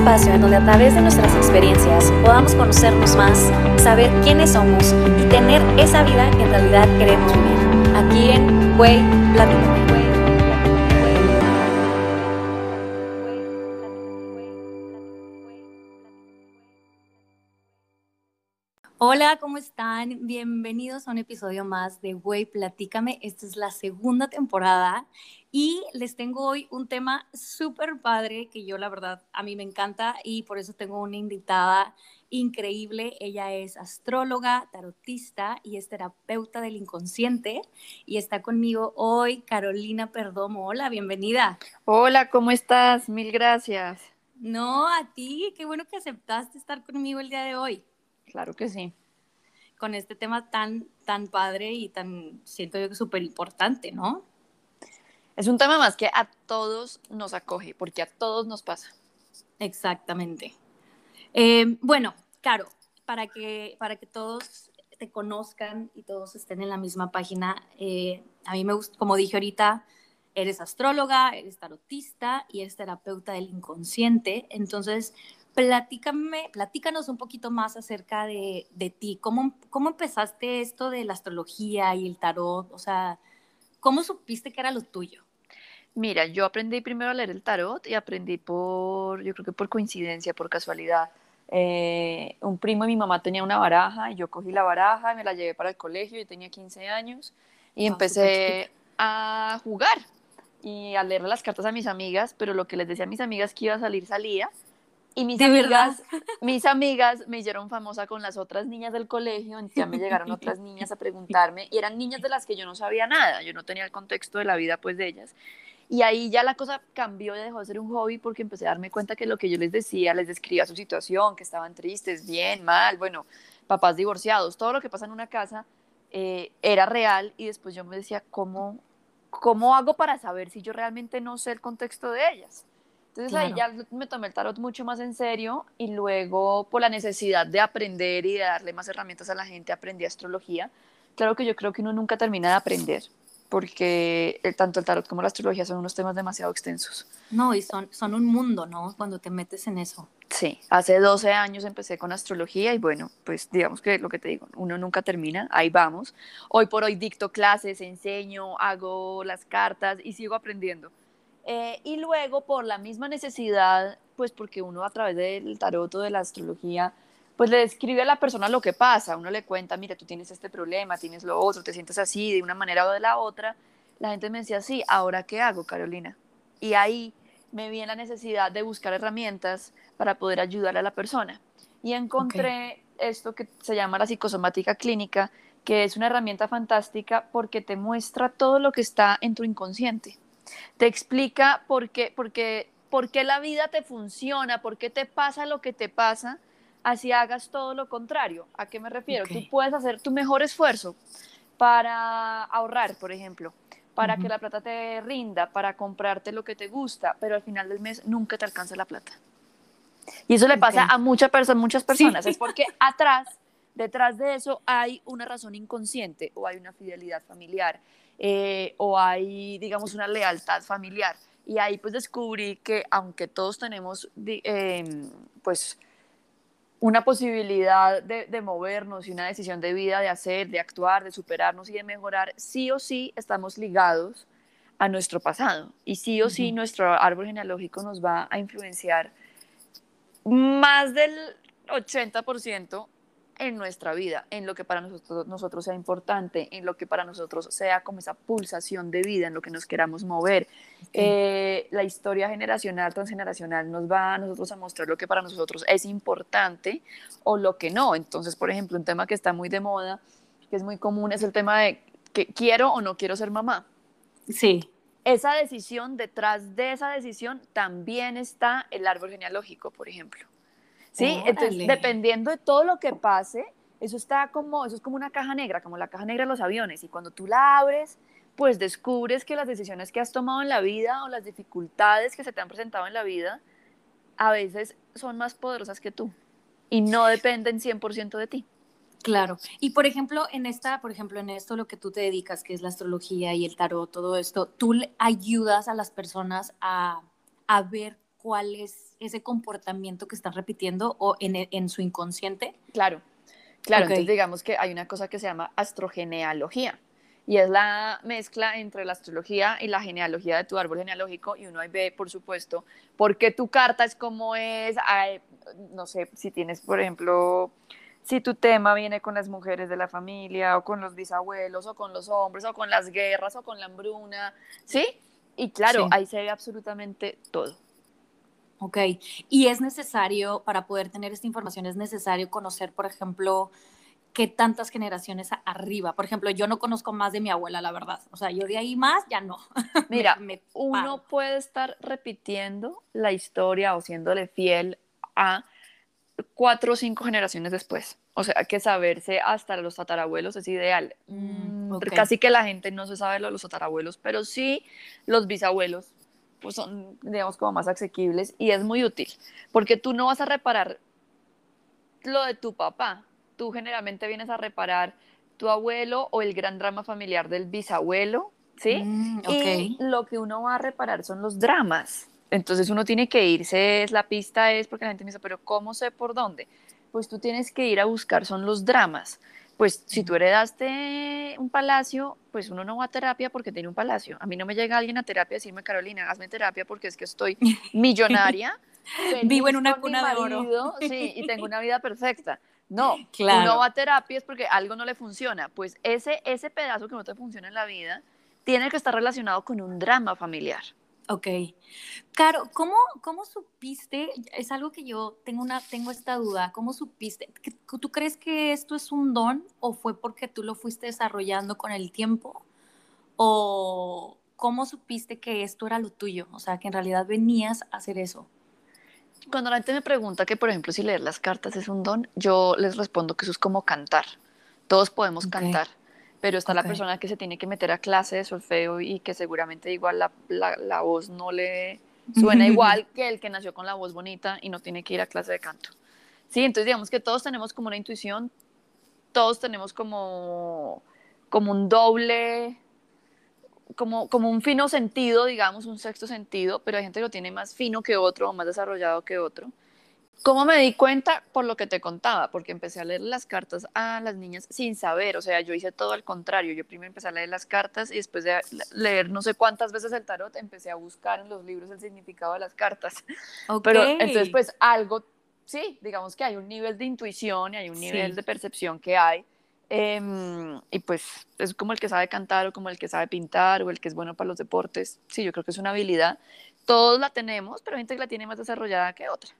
[0.00, 5.28] espacio en donde a través de nuestras experiencias podamos conocernos más, saber quiénes somos y
[5.28, 7.96] tener esa vida que en realidad queremos vivir.
[7.96, 9.00] Aquí en Güey
[9.34, 10.09] Platícame.
[19.02, 20.26] Hola, ¿cómo están?
[20.26, 23.18] Bienvenidos a un episodio más de Güey Platícame.
[23.22, 25.06] Esta es la segunda temporada
[25.50, 29.62] y les tengo hoy un tema súper padre que yo la verdad a mí me
[29.62, 31.94] encanta y por eso tengo una invitada
[32.28, 33.16] increíble.
[33.20, 37.62] Ella es astróloga, tarotista y es terapeuta del inconsciente
[38.04, 40.66] y está conmigo hoy Carolina Perdomo.
[40.66, 41.58] Hola, bienvenida.
[41.86, 43.08] Hola, ¿cómo estás?
[43.08, 44.02] Mil gracias.
[44.38, 47.82] No, a ti, qué bueno que aceptaste estar conmigo el día de hoy.
[48.30, 48.92] Claro que sí.
[49.78, 54.24] Con este tema tan, tan padre y tan, siento yo que súper importante, ¿no?
[55.36, 58.92] Es un tema más que a todos nos acoge, porque a todos nos pasa.
[59.58, 60.54] Exactamente.
[61.32, 62.68] Eh, bueno, Caro,
[63.04, 68.22] para que, para que todos te conozcan y todos estén en la misma página, eh,
[68.44, 69.84] a mí me gusta, como dije ahorita,
[70.34, 74.46] eres astróloga, eres tarotista y eres terapeuta del inconsciente.
[74.50, 75.14] Entonces,
[75.60, 79.18] platícame, platícanos un poquito más acerca de, de ti.
[79.20, 82.72] ¿Cómo, ¿Cómo empezaste esto de la astrología y el tarot?
[82.72, 83.18] O sea,
[83.78, 85.22] ¿cómo supiste que era lo tuyo?
[85.94, 89.68] Mira, yo aprendí primero a leer el tarot y aprendí por, yo creo que por
[89.68, 91.10] coincidencia, por casualidad.
[91.48, 95.16] Eh, un primo de mi mamá tenía una baraja y yo cogí la baraja y
[95.16, 97.34] me la llevé para el colegio, yo tenía 15 años
[97.74, 99.98] y ah, empecé a jugar
[100.62, 103.20] y a leer las cartas a mis amigas, pero lo que les decía a mis
[103.20, 104.48] amigas que iba a salir salía
[105.14, 106.02] y mis amigas,
[106.40, 110.58] mis amigas me hicieron famosa con las otras niñas del colegio, ya me llegaron otras
[110.58, 113.64] niñas a preguntarme, y eran niñas de las que yo no sabía nada, yo no
[113.64, 115.34] tenía el contexto de la vida pues de ellas.
[115.88, 118.70] Y ahí ya la cosa cambió y dejó de ser un hobby porque empecé a
[118.70, 122.24] darme cuenta que lo que yo les decía, les describía su situación, que estaban tristes,
[122.26, 123.26] bien, mal, bueno,
[123.66, 125.64] papás divorciados, todo lo que pasa en una casa
[126.12, 128.78] eh, era real y después yo me decía, ¿cómo,
[129.30, 132.64] ¿cómo hago para saber si yo realmente no sé el contexto de ellas?
[133.24, 136.88] Entonces ahí ya me tomé el tarot mucho más en serio y luego por la
[136.88, 140.70] necesidad de aprender y de darle más herramientas a la gente aprendí astrología.
[141.16, 143.02] Claro que yo creo que uno nunca termina de aprender
[143.50, 147.06] porque tanto el tarot como la astrología son unos temas demasiado extensos.
[147.30, 148.94] No, y son, son un mundo, ¿no?
[148.96, 150.08] Cuando te metes en eso.
[150.30, 154.28] Sí, hace 12 años empecé con astrología y bueno, pues digamos que lo que te
[154.28, 156.14] digo, uno nunca termina, ahí vamos.
[156.48, 160.92] Hoy por hoy dicto clases, enseño, hago las cartas y sigo aprendiendo.
[161.46, 166.00] Eh, y luego, por la misma necesidad, pues porque uno a través del tarot o
[166.00, 166.92] de la astrología,
[167.36, 170.30] pues le describe a la persona lo que pasa, uno le cuenta, mira, tú tienes
[170.30, 173.56] este problema, tienes lo otro, te sientes así de una manera o de la otra,
[173.98, 176.16] la gente me decía, sí, ¿ahora qué hago, Carolina?
[176.60, 177.14] Y ahí
[177.52, 181.40] me vi en la necesidad de buscar herramientas para poder ayudar a la persona.
[181.82, 185.30] Y encontré esto que se llama la psicosomática clínica,
[185.64, 190.18] que es una herramienta fantástica porque te muestra todo lo que está en tu inconsciente
[190.76, 192.32] te explica por qué, por
[192.90, 196.38] por qué la vida te funciona, por qué te pasa lo que te pasa,
[196.82, 198.46] así hagas todo lo contrario.
[198.56, 199.26] ¿A qué me refiero?
[199.26, 200.96] Tú puedes hacer tu mejor esfuerzo
[201.56, 203.52] para ahorrar, por ejemplo,
[203.94, 207.68] para que la plata te rinda, para comprarte lo que te gusta, pero al final
[207.68, 209.12] del mes nunca te alcanza la plata.
[210.26, 212.26] Y eso le pasa a muchas personas.
[212.26, 213.28] Es porque atrás,
[213.74, 217.80] detrás de eso, hay una razón inconsciente o hay una fidelidad familiar
[218.22, 221.16] eh, o hay, digamos, una lealtad familiar.
[221.46, 225.10] Y ahí pues descubrí que aunque todos tenemos, em,
[225.42, 225.78] pues,
[226.80, 231.12] una posibilidad de, de, movernos y una decisión de vida, de hacer, de actuar, de
[231.12, 234.26] superarnos y de mejorar, sí o sí estamos ligados
[234.78, 235.72] a nuestro pasado.
[235.86, 239.12] Y sí o sí nuestro árbol genealógico nos va a influenciar
[240.24, 241.12] más del
[241.68, 242.86] 80%
[243.40, 247.04] en nuestra vida, en lo que para nosotros, nosotros sea importante, en lo que para
[247.04, 250.46] nosotros sea como esa pulsación de vida, en lo que nos queramos mover.
[250.92, 255.64] Eh, la historia generacional, transgeneracional nos va a nosotros a mostrar lo que para nosotros
[255.66, 256.82] es importante
[257.24, 257.94] o lo que no.
[257.94, 260.00] Entonces, por ejemplo, un tema que está muy de moda,
[260.50, 261.82] que es muy común, es el tema de
[262.12, 263.64] que quiero o no quiero ser mamá.
[264.28, 264.70] Sí.
[265.04, 270.29] Esa decisión, detrás de esa decisión también está el árbol genealógico, por ejemplo.
[270.92, 271.22] ¿Sí?
[271.26, 273.44] Entonces, dependiendo de todo lo que pase,
[273.80, 276.40] eso está como, eso es como una caja negra, como la caja negra de los
[276.40, 277.98] aviones, y cuando tú la abres,
[278.36, 282.24] pues descubres que las decisiones que has tomado en la vida o las dificultades que
[282.24, 283.40] se te han presentado en la vida,
[284.16, 286.10] a veces son más poderosas que tú
[286.68, 288.44] y no dependen 100% de ti.
[289.02, 289.38] Claro.
[289.60, 292.52] Y por ejemplo, en esta, por ejemplo, en esto lo que tú te dedicas, que
[292.52, 297.02] es la astrología y el tarot, todo esto, tú ayudas a las personas a,
[297.46, 302.54] a ver cuál es ese comportamiento que están repitiendo o en, en su inconsciente.
[302.72, 303.00] Claro,
[303.62, 303.84] claro.
[303.84, 306.78] Entonces digamos que hay una cosa que se llama astrogenealogía
[307.26, 311.46] y es la mezcla entre la astrología y la genealogía de tu árbol genealógico y
[311.46, 312.64] uno ahí ve, por supuesto,
[312.96, 314.76] por qué tu carta es como es,
[315.72, 317.52] no sé, si tienes, por ejemplo,
[318.02, 321.74] si tu tema viene con las mujeres de la familia o con los bisabuelos o
[321.74, 324.34] con los hombres o con las guerras o con la hambruna,
[324.64, 324.86] ¿sí?
[325.36, 327.56] Y claro, ahí se ve absolutamente todo.
[328.62, 328.76] Ok,
[329.30, 333.50] y es necesario, para poder tener esta información, es necesario conocer, por ejemplo,
[334.12, 335.94] qué tantas generaciones arriba.
[335.94, 338.00] Por ejemplo, yo no conozco más de mi abuela, la verdad.
[338.10, 339.38] O sea, yo de ahí más ya no.
[339.88, 340.18] Mira,
[340.52, 344.76] uno puede estar repitiendo la historia o siéndole fiel
[345.16, 345.46] a
[346.34, 347.96] cuatro o cinco generaciones después.
[348.12, 350.96] O sea, que saberse hasta los tatarabuelos es ideal.
[351.06, 354.66] Mm, mm, casi que la gente no se sabe lo de los tatarabuelos, pero sí
[355.06, 355.94] los bisabuelos
[356.40, 359.08] pues son, digamos, como más asequibles y es muy útil,
[359.52, 360.78] porque tú no vas a reparar
[362.04, 363.04] lo de tu papá,
[363.36, 364.94] tú generalmente vienes a reparar
[365.36, 368.82] tu abuelo o el gran drama familiar del bisabuelo, ¿sí?
[368.84, 372.08] Mm, y lo que uno va a reparar son los dramas.
[372.30, 375.74] Entonces uno tiene que irse, la pista es, porque la gente me dice, pero ¿cómo
[375.74, 376.46] sé por dónde?
[376.92, 379.18] Pues tú tienes que ir a buscar, son los dramas.
[379.60, 383.74] Pues si tú heredaste un palacio, pues uno no va a terapia porque tiene un
[383.74, 384.16] palacio.
[384.18, 386.96] A mí no me llega alguien a terapia a decirme, Carolina, hazme terapia porque es
[386.96, 387.36] que estoy
[387.74, 388.58] millonaria.
[389.22, 390.76] Vivo en una cuna de oro.
[390.80, 392.40] Sí, y tengo una vida perfecta.
[392.70, 393.42] No, claro.
[393.42, 395.50] uno va a terapia es porque algo no le funciona.
[395.50, 398.00] Pues ese, ese pedazo que no te funciona en la vida
[398.44, 400.62] tiene que estar relacionado con un drama familiar.
[401.10, 401.26] Ok.
[402.12, 404.10] Caro, ¿cómo, ¿cómo supiste?
[404.32, 406.52] Es algo que yo tengo, una, tengo esta duda.
[406.52, 407.28] ¿Cómo supiste?
[407.80, 411.72] ¿Tú crees que esto es un don o fue porque tú lo fuiste desarrollando con
[411.72, 412.44] el tiempo?
[413.16, 416.28] ¿O cómo supiste que esto era lo tuyo?
[416.30, 418.28] O sea, que en realidad venías a hacer eso
[419.30, 422.08] cuando la gente me pregunta que, por ejemplo, si leer las cartas es un don,
[422.14, 424.06] yo les respondo que eso es como cantar.
[424.66, 425.68] Todos podemos cantar,
[426.20, 429.14] pero está la persona que se tiene que meter a clase de solfeo y que
[429.14, 431.80] seguramente igual la, la, voz no le
[432.14, 435.00] suena igual que el que nació con la voz bonita y no tiene que ir
[435.00, 435.70] a clase de canto.
[436.28, 438.30] Sí, entonces digamos que todos tenemos como una intuición,
[439.12, 440.82] todos tenemos como,
[441.28, 442.58] como un doble
[443.76, 447.30] como, como un fino sentido, digamos, un sexto sentido, pero hay gente que lo tiene
[447.30, 449.50] más fino que otro o más desarrollado que otro.
[450.22, 451.22] ¿Cómo me di cuenta?
[451.32, 454.76] Por lo que te contaba, porque empecé a leer las cartas a las niñas sin
[454.76, 457.90] saber, o sea, yo hice todo al contrario, yo primero empecé a leer las cartas
[457.90, 458.40] y después de
[458.72, 462.34] leer no sé cuántas veces el tarot, empecé a buscar en los libros el significado
[462.34, 463.04] de las cartas.
[463.62, 465.04] Pero entonces, pues algo,
[465.46, 468.96] sí, digamos que hay un nivel de intuición y hay un nivel de percepción que
[468.96, 469.24] hay
[469.72, 473.62] Em, y pues es como el que sabe cantar o como el que sabe pintar
[473.62, 474.98] o el que es bueno para los deportes.
[475.06, 476.18] Sí, yo creo que es una habilidad.
[476.66, 479.30] Todos la tenemos, pero hay gente que la tiene más desarrollada que otra.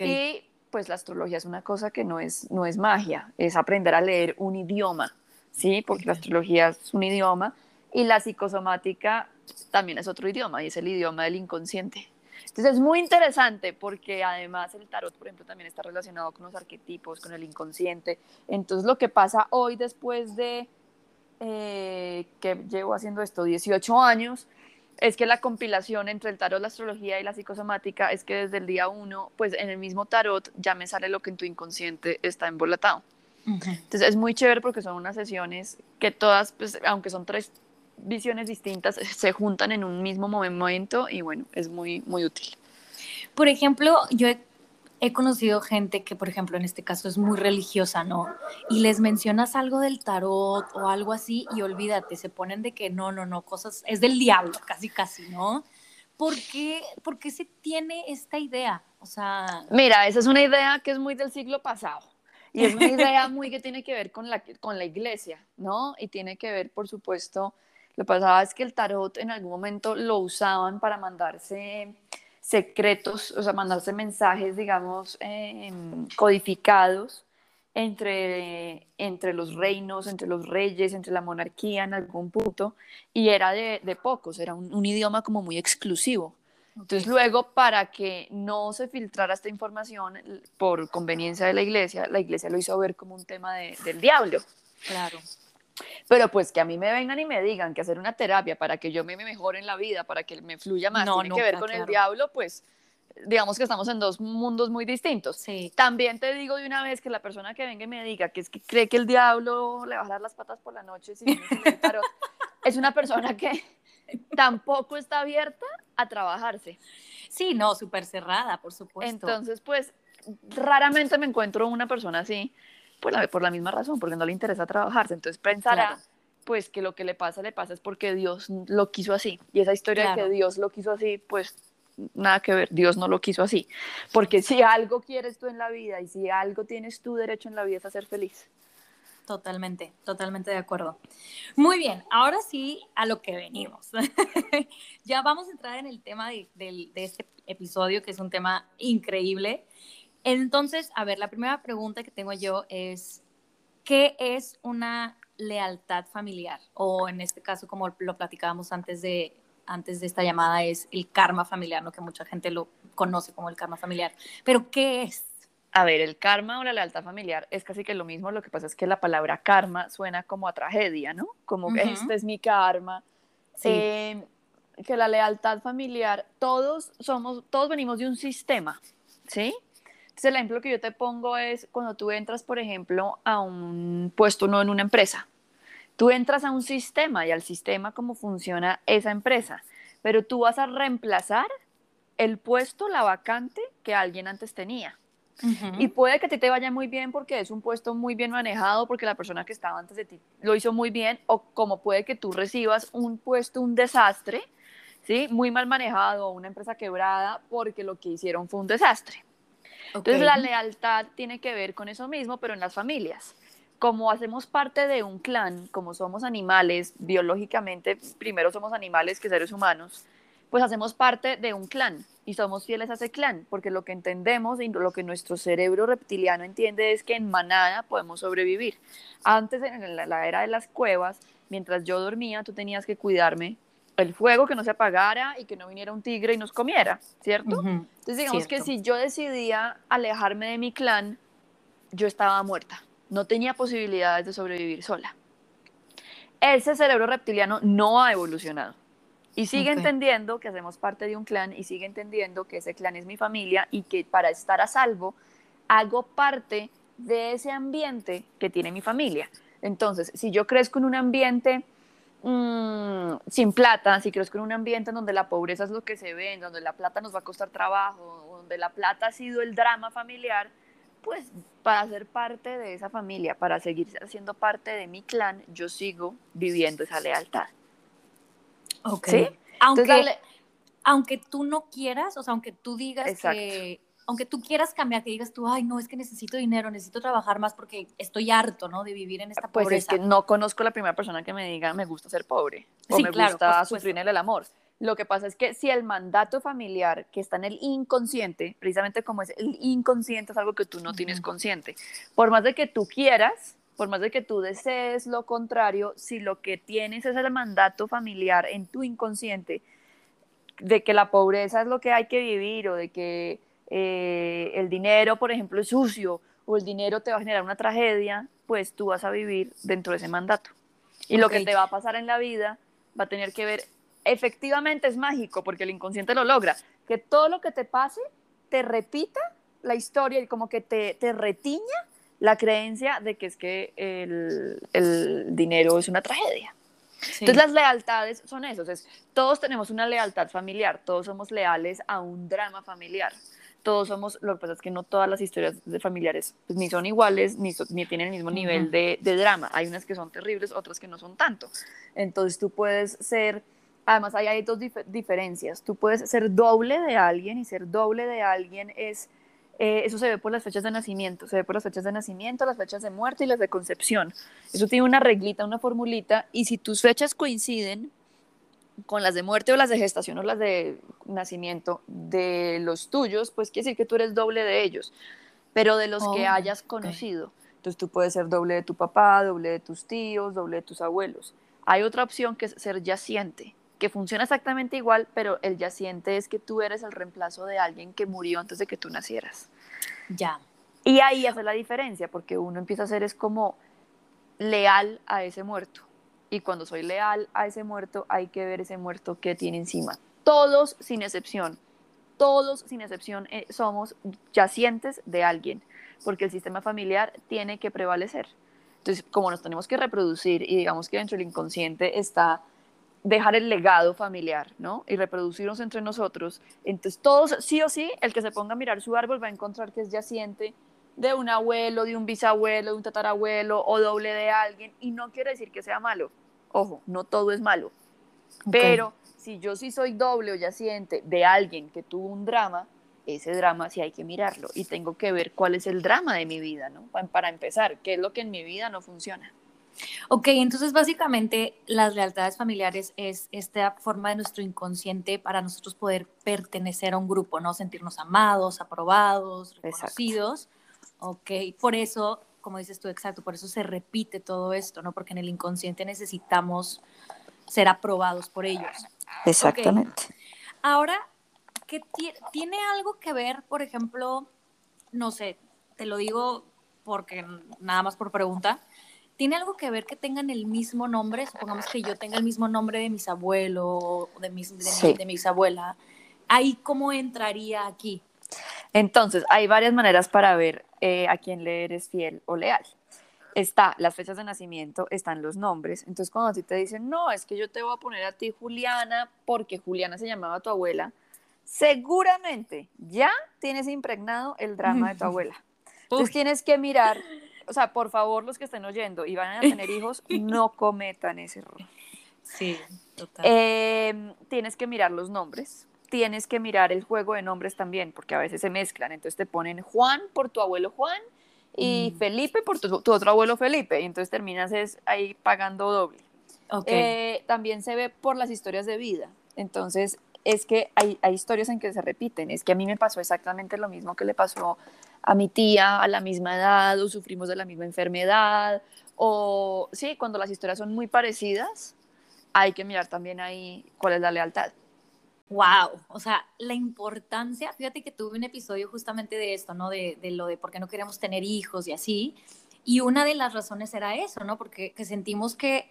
[0.00, 3.94] Y pues la astrología es una cosa que no es, no es magia, es aprender
[3.94, 5.14] a leer un idioma,
[5.50, 5.82] ¿sí?
[5.86, 7.54] Porque la astrología es un idioma
[7.92, 9.28] y la psicosomática
[9.70, 12.08] también es otro idioma y es el idioma del inconsciente.
[12.40, 16.54] Entonces es muy interesante porque además el tarot, por ejemplo, también está relacionado con los
[16.54, 18.18] arquetipos, con el inconsciente.
[18.46, 20.68] Entonces lo que pasa hoy después de
[21.40, 24.46] eh, que llevo haciendo esto 18 años,
[25.00, 28.58] es que la compilación entre el tarot, la astrología y la psicosomática es que desde
[28.58, 31.44] el día uno, pues en el mismo tarot ya me sale lo que en tu
[31.44, 33.02] inconsciente está embolatado.
[33.46, 37.50] Entonces es muy chévere porque son unas sesiones que todas, pues, aunque son tres
[37.96, 42.48] visiones distintas se juntan en un mismo momento y bueno, es muy, muy útil.
[43.34, 44.38] Por ejemplo, yo he,
[45.12, 48.26] conocido gente que, por ejemplo, en este caso es muy religiosa, ¿no?
[48.68, 52.90] Y les mencionas algo del tarot o algo así y olvídate, se ponen de que
[52.90, 55.64] no, no, no, cosas, es del diablo, casi, casi, ¿no?
[56.16, 58.82] ¿Por qué, ¿Por qué se tiene esta idea?
[58.98, 59.64] O sea...
[59.70, 62.00] Mira, esa es una idea que es muy del siglo pasado.
[62.52, 65.94] Y es una idea muy que tiene que ver con la, con la iglesia, ¿no?
[65.98, 67.54] Y tiene que ver, por supuesto,
[67.96, 71.94] lo que pasaba es que el tarot en algún momento lo usaban para mandarse
[72.48, 77.26] secretos, o sea, mandarse mensajes, digamos, em, codificados
[77.74, 82.74] entre, entre los reinos, entre los reyes, entre la monarquía en algún punto,
[83.12, 86.34] y era de, de pocos, era un, idioma como muy exclusivo.
[86.74, 90.14] Entonces luego, para que no se filtrara esta información
[90.56, 94.40] por conveniencia de la iglesia, la iglesia lo hizo ver como un tema del diablo.
[94.86, 95.18] Claro.
[96.08, 98.78] Pero pues que a mí me vengan y me digan que hacer una terapia para
[98.78, 101.58] que yo me mejore en la vida, para que me fluya más, tiene que ver
[101.58, 102.64] con el diablo, pues
[103.26, 105.36] digamos que estamos en dos mundos muy distintos.
[105.36, 105.72] Sí.
[105.74, 108.40] También te digo de una vez que la persona que venga y me diga que
[108.40, 111.16] es que cree que el diablo le va a dar las patas por la noche
[111.16, 111.24] si
[112.64, 113.64] es una persona que
[114.36, 115.66] tampoco está abierta
[115.96, 116.78] a trabajarse.
[117.28, 119.26] Sí, no, súper cerrada, por supuesto.
[119.26, 119.92] Entonces, pues,
[120.48, 122.54] raramente me encuentro una persona así,
[123.00, 125.14] pues, por la misma razón, porque no le interesa trabajarse.
[125.14, 125.98] Entonces, pensará,
[126.44, 129.40] pues, que lo que le pasa, le pasa es porque Dios lo quiso así.
[129.52, 131.56] Y esa historia de que Dios lo quiso así, pues,
[132.14, 133.68] nada que ver, Dios no lo quiso así.
[134.12, 137.54] Porque si algo quieres tú en la vida y si algo tienes tú derecho en
[137.54, 138.48] la vida es a ser feliz.
[139.28, 140.98] Totalmente, totalmente de acuerdo.
[141.54, 143.90] Muy bien, ahora sí a lo que venimos.
[145.04, 148.66] ya vamos a entrar en el tema de, de, este episodio, que es un tema
[148.78, 149.66] increíble.
[150.30, 153.22] Entonces, a ver, la primera pregunta que tengo yo es,
[153.82, 156.60] ¿qué es una lealtad familiar?
[156.74, 161.10] O en este caso, como lo platicábamos antes de, antes de esta llamada, es el
[161.10, 161.92] karma familiar, ¿no?
[161.92, 164.12] que mucha gente lo conoce como el karma familiar.
[164.44, 165.24] Pero, ¿qué es?
[165.72, 168.50] A ver, el karma o la lealtad familiar es casi que lo mismo, lo que
[168.50, 171.28] pasa es que la palabra karma suena como a tragedia, ¿no?
[171.46, 173.02] Como que este es mi karma.
[173.54, 173.70] Sí.
[173.72, 174.26] Eh,
[174.86, 178.78] que la lealtad familiar, todos somos, todos venimos de un sistema,
[179.26, 179.54] ¿sí?
[180.18, 184.12] Entonces el ejemplo que yo te pongo es cuando tú entras, por ejemplo, a un
[184.16, 185.28] puesto no en una empresa.
[185.94, 189.62] Tú entras a un sistema y al sistema cómo funciona esa empresa,
[190.02, 191.46] pero tú vas a reemplazar
[192.16, 194.98] el puesto, la vacante que alguien antes tenía.
[195.78, 198.32] Y puede que a ti te vaya muy bien porque es un puesto muy bien
[198.32, 201.80] manejado, porque la persona que estaba antes de ti lo hizo muy bien, o como
[201.80, 204.42] puede que tú recibas un puesto, un desastre,
[205.04, 205.28] ¿sí?
[205.30, 209.27] Muy mal manejado, una empresa quebrada, porque lo que hicieron fue un desastre.
[209.94, 213.34] Entonces la lealtad tiene que ver con eso mismo, pero en las familias.
[213.78, 219.52] Como hacemos parte de un clan, como somos animales, biológicamente, primero somos animales que seres
[219.52, 220.04] humanos,
[220.50, 223.92] pues hacemos parte de un clan y somos fieles a ese clan, porque lo que
[223.92, 228.74] entendemos y lo que nuestro cerebro reptiliano entiende es que en manada podemos sobrevivir.
[229.24, 231.18] Antes, en la, era de las cuevas,
[231.48, 233.56] mientras yo dormía, tú tenías que cuidarme
[233.98, 237.00] el fuego, que no se apagara y que no viniera un tigre y nos comiera,
[237.20, 237.60] ¿cierto?
[237.60, 241.18] Entonces digamos que si yo decidía alejarme de mi clan,
[241.90, 245.16] yo estaba muerta, no tenía posibilidades de sobrevivir sola.
[246.40, 248.74] Ese cerebro reptiliano no ha evolucionado
[249.34, 252.94] y sigue entendiendo que hacemos parte de un clan y sigue entendiendo que ese clan
[252.94, 255.14] es mi familia y que para estar a salvo
[255.66, 259.28] hago parte de ese ambiente que tiene mi familia.
[259.60, 261.64] Entonces, si yo crezco en un ambiente
[262.22, 265.96] mm, sin plata, si crezco en un ambiente en donde la pobreza es lo que
[265.96, 269.12] se ve, en donde la plata nos va a costar trabajo, donde la plata ha
[269.12, 270.50] sido el drama familiar,
[271.02, 271.30] pues
[271.62, 276.14] para ser parte de esa familia, para seguir siendo parte de mi clan, yo sigo
[276.34, 277.46] viviendo esa lealtad.
[279.04, 279.28] ¿Sí?
[279.60, 280.18] Aunque,
[280.84, 285.10] aunque tú no quieras, o sea, aunque tú digas que, aunque tú quieras cambiar, que
[285.10, 288.82] digas tú, ay, no, es que necesito dinero, necesito trabajar más porque estoy harto, ¿no?
[288.82, 289.68] De vivir en esta pobreza.
[289.68, 292.66] Pues es que no conozco la primera persona que me diga, me gusta ser pobre,
[292.88, 294.46] o me gusta sufrir en el amor.
[294.80, 299.02] Lo que pasa es que si el mandato familiar que está en el inconsciente, precisamente
[299.02, 301.76] como es el inconsciente, es algo que tú no tienes consciente,
[302.14, 306.18] por más de que tú quieras, por más de que tú desees lo contrario, si
[306.18, 309.60] lo que tienes es el mandato familiar en tu inconsciente
[310.60, 313.38] de que la pobreza es lo que hay que vivir o de que
[313.70, 317.56] eh, el dinero, por ejemplo, es sucio o el dinero te va a generar una
[317.56, 320.50] tragedia, pues tú vas a vivir dentro de ese mandato.
[321.08, 322.58] Y lo que te va a pasar en la vida
[322.98, 323.64] va a tener que ver,
[324.04, 326.56] efectivamente es mágico porque el inconsciente lo logra,
[326.86, 328.00] que todo lo que te pase
[328.48, 329.20] te repita
[329.62, 331.60] la historia y como que te, te retiña
[332.20, 336.54] la creencia de que es que el, dinero es una tragedia.
[337.20, 338.64] Entonces las lealtades son eso,
[339.14, 343.12] todos tenemos una lealtad familiar, todos somos leales a un drama familiar,
[343.62, 346.68] todos somos, lo que pasa es que no todas las historias de familiares pues, ni
[346.68, 350.52] son iguales, ni, ni tienen el mismo nivel de, drama, hay unas que son terribles,
[350.52, 351.50] otras que no son tanto.
[351.94, 353.42] Entonces tú puedes ser,
[353.86, 358.72] además hay dos diferencias, tú puedes ser doble de alguien y ser doble de alguien
[358.76, 359.08] es
[359.58, 361.90] eh, eso se ve por las fechas de nacimiento, se ve por las fechas de
[361.90, 364.14] nacimiento, las fechas de muerte y las de concepción.
[364.52, 367.90] Eso tiene una reglita, una formulita, y si tus fechas coinciden
[368.86, 373.30] con las de muerte o las de gestación o las de nacimiento de los tuyos,
[373.30, 374.92] pues quiere decir que tú eres doble de ellos,
[375.52, 377.32] pero de los que oh, hayas conocido.
[377.56, 380.80] Entonces tú puedes ser doble de tu papá, doble de tus tíos, doble de tus
[380.80, 381.34] abuelos.
[381.66, 386.28] Hay otra opción que es ser yaciente que funciona exactamente igual, pero el yaciente es
[386.28, 389.48] que tú eres el reemplazo de alguien que murió antes de que tú nacieras.
[390.08, 390.40] Ya.
[390.84, 393.56] Y ahí hace la diferencia, porque uno empieza a ser es como
[394.38, 395.82] leal a ese muerto.
[396.30, 399.98] Y cuando soy leal a ese muerto, hay que ver ese muerto que tiene encima.
[400.24, 401.58] Todos, sin excepción,
[402.18, 403.94] todos, sin excepción, eh, somos
[404.32, 405.62] yacientes de alguien,
[406.04, 408.26] porque el sistema familiar tiene que prevalecer.
[408.78, 412.42] Entonces, como nos tenemos que reproducir y digamos que dentro del inconsciente está
[413.04, 414.84] dejar el legado familiar, ¿no?
[414.86, 416.40] Y reproducirnos entre nosotros.
[416.64, 419.30] Entonces, todos, sí o sí, el que se ponga a mirar su árbol va a
[419.30, 420.52] encontrar que es yaciente
[420.98, 424.74] de un abuelo, de un bisabuelo, de un tatarabuelo o doble de alguien.
[424.80, 426.10] Y no quiere decir que sea malo.
[426.50, 427.72] Ojo, no todo es malo.
[428.50, 432.66] Pero si yo sí soy doble o yaciente de alguien que tuvo un drama,
[433.06, 436.26] ese drama sí hay que mirarlo y tengo que ver cuál es el drama de
[436.26, 436.88] mi vida, ¿no?
[437.10, 439.32] Para empezar, qué es lo que en mi vida no funciona.
[440.08, 446.06] Ok, entonces básicamente las lealtades familiares es esta forma de nuestro inconsciente para nosotros poder
[446.24, 447.54] pertenecer a un grupo, ¿no?
[447.54, 450.48] Sentirnos amados, aprobados, reconocidos.
[451.00, 454.92] Ok, por eso, como dices tú, exacto, por eso se repite todo esto, ¿no?
[454.92, 456.82] Porque en el inconsciente necesitamos
[457.46, 458.86] ser aprobados por ellos.
[459.24, 460.02] Exactamente.
[460.62, 460.98] Ahora,
[461.66, 461.80] ¿qué
[462.32, 464.26] tiene algo que ver, por ejemplo,
[464.92, 465.38] no sé,
[465.76, 466.44] te lo digo
[466.84, 467.24] porque
[467.60, 468.60] nada más por pregunta,
[469.16, 471.26] ¿tiene algo que ver que tengan el mismo nombre?
[471.26, 475.06] Supongamos que yo tenga el mismo nombre de mis abuelos o de mis, de, de
[475.06, 475.76] mis abuelas.
[476.26, 478.02] ¿Ahí cómo entraría aquí?
[478.72, 482.64] Entonces, hay varias maneras para ver eh, a quién le eres fiel o leal.
[483.34, 485.82] Está las fechas de nacimiento, están los nombres.
[485.82, 488.12] Entonces, cuando a ti te dicen, no, es que yo te voy a poner a
[488.12, 490.92] ti Juliana porque Juliana se llamaba tu abuela,
[491.44, 495.42] seguramente ya tienes impregnado el drama de tu abuela.
[495.84, 496.98] Entonces, tienes que mirar,
[497.46, 501.18] o sea, por favor, los que estén oyendo y van a tener hijos, no cometan
[501.18, 501.60] ese error.
[502.22, 502.58] Sí,
[502.94, 503.24] total.
[503.26, 508.14] Em, tienes que mirar los nombres, tienes que mirar el juego de nombres también, porque
[508.14, 508.92] a veces se mezclan.
[508.92, 511.00] Entonces te ponen Juan por tu abuelo Juan
[511.56, 511.98] y mm.
[511.98, 515.98] Felipe por tu, otro abuelo Felipe, y entonces terminas es ahí pagando doble.
[516.66, 519.10] Eh, también se ve por las historias de vida.
[519.36, 522.30] Entonces, es que hay, hay, historias en que se repiten.
[522.30, 524.56] Es que a mí me pasó exactamente lo mismo que le pasó
[525.02, 528.62] a mi tía a la misma edad, o sufrimos de la misma enfermedad,
[528.96, 531.74] o sí, cuando las historias son muy parecidas,
[532.32, 534.52] hay que mirar también ahí cuál es la lealtad.
[535.30, 539.68] Wow, o sea, la importancia, fíjate que tuve un episodio justamente de esto, ¿no?
[539.68, 542.14] De, de, lo de por qué no queremos tener hijos y así.
[542.64, 544.38] Y una de las razones era eso, ¿no?
[544.38, 545.68] Porque que sentimos que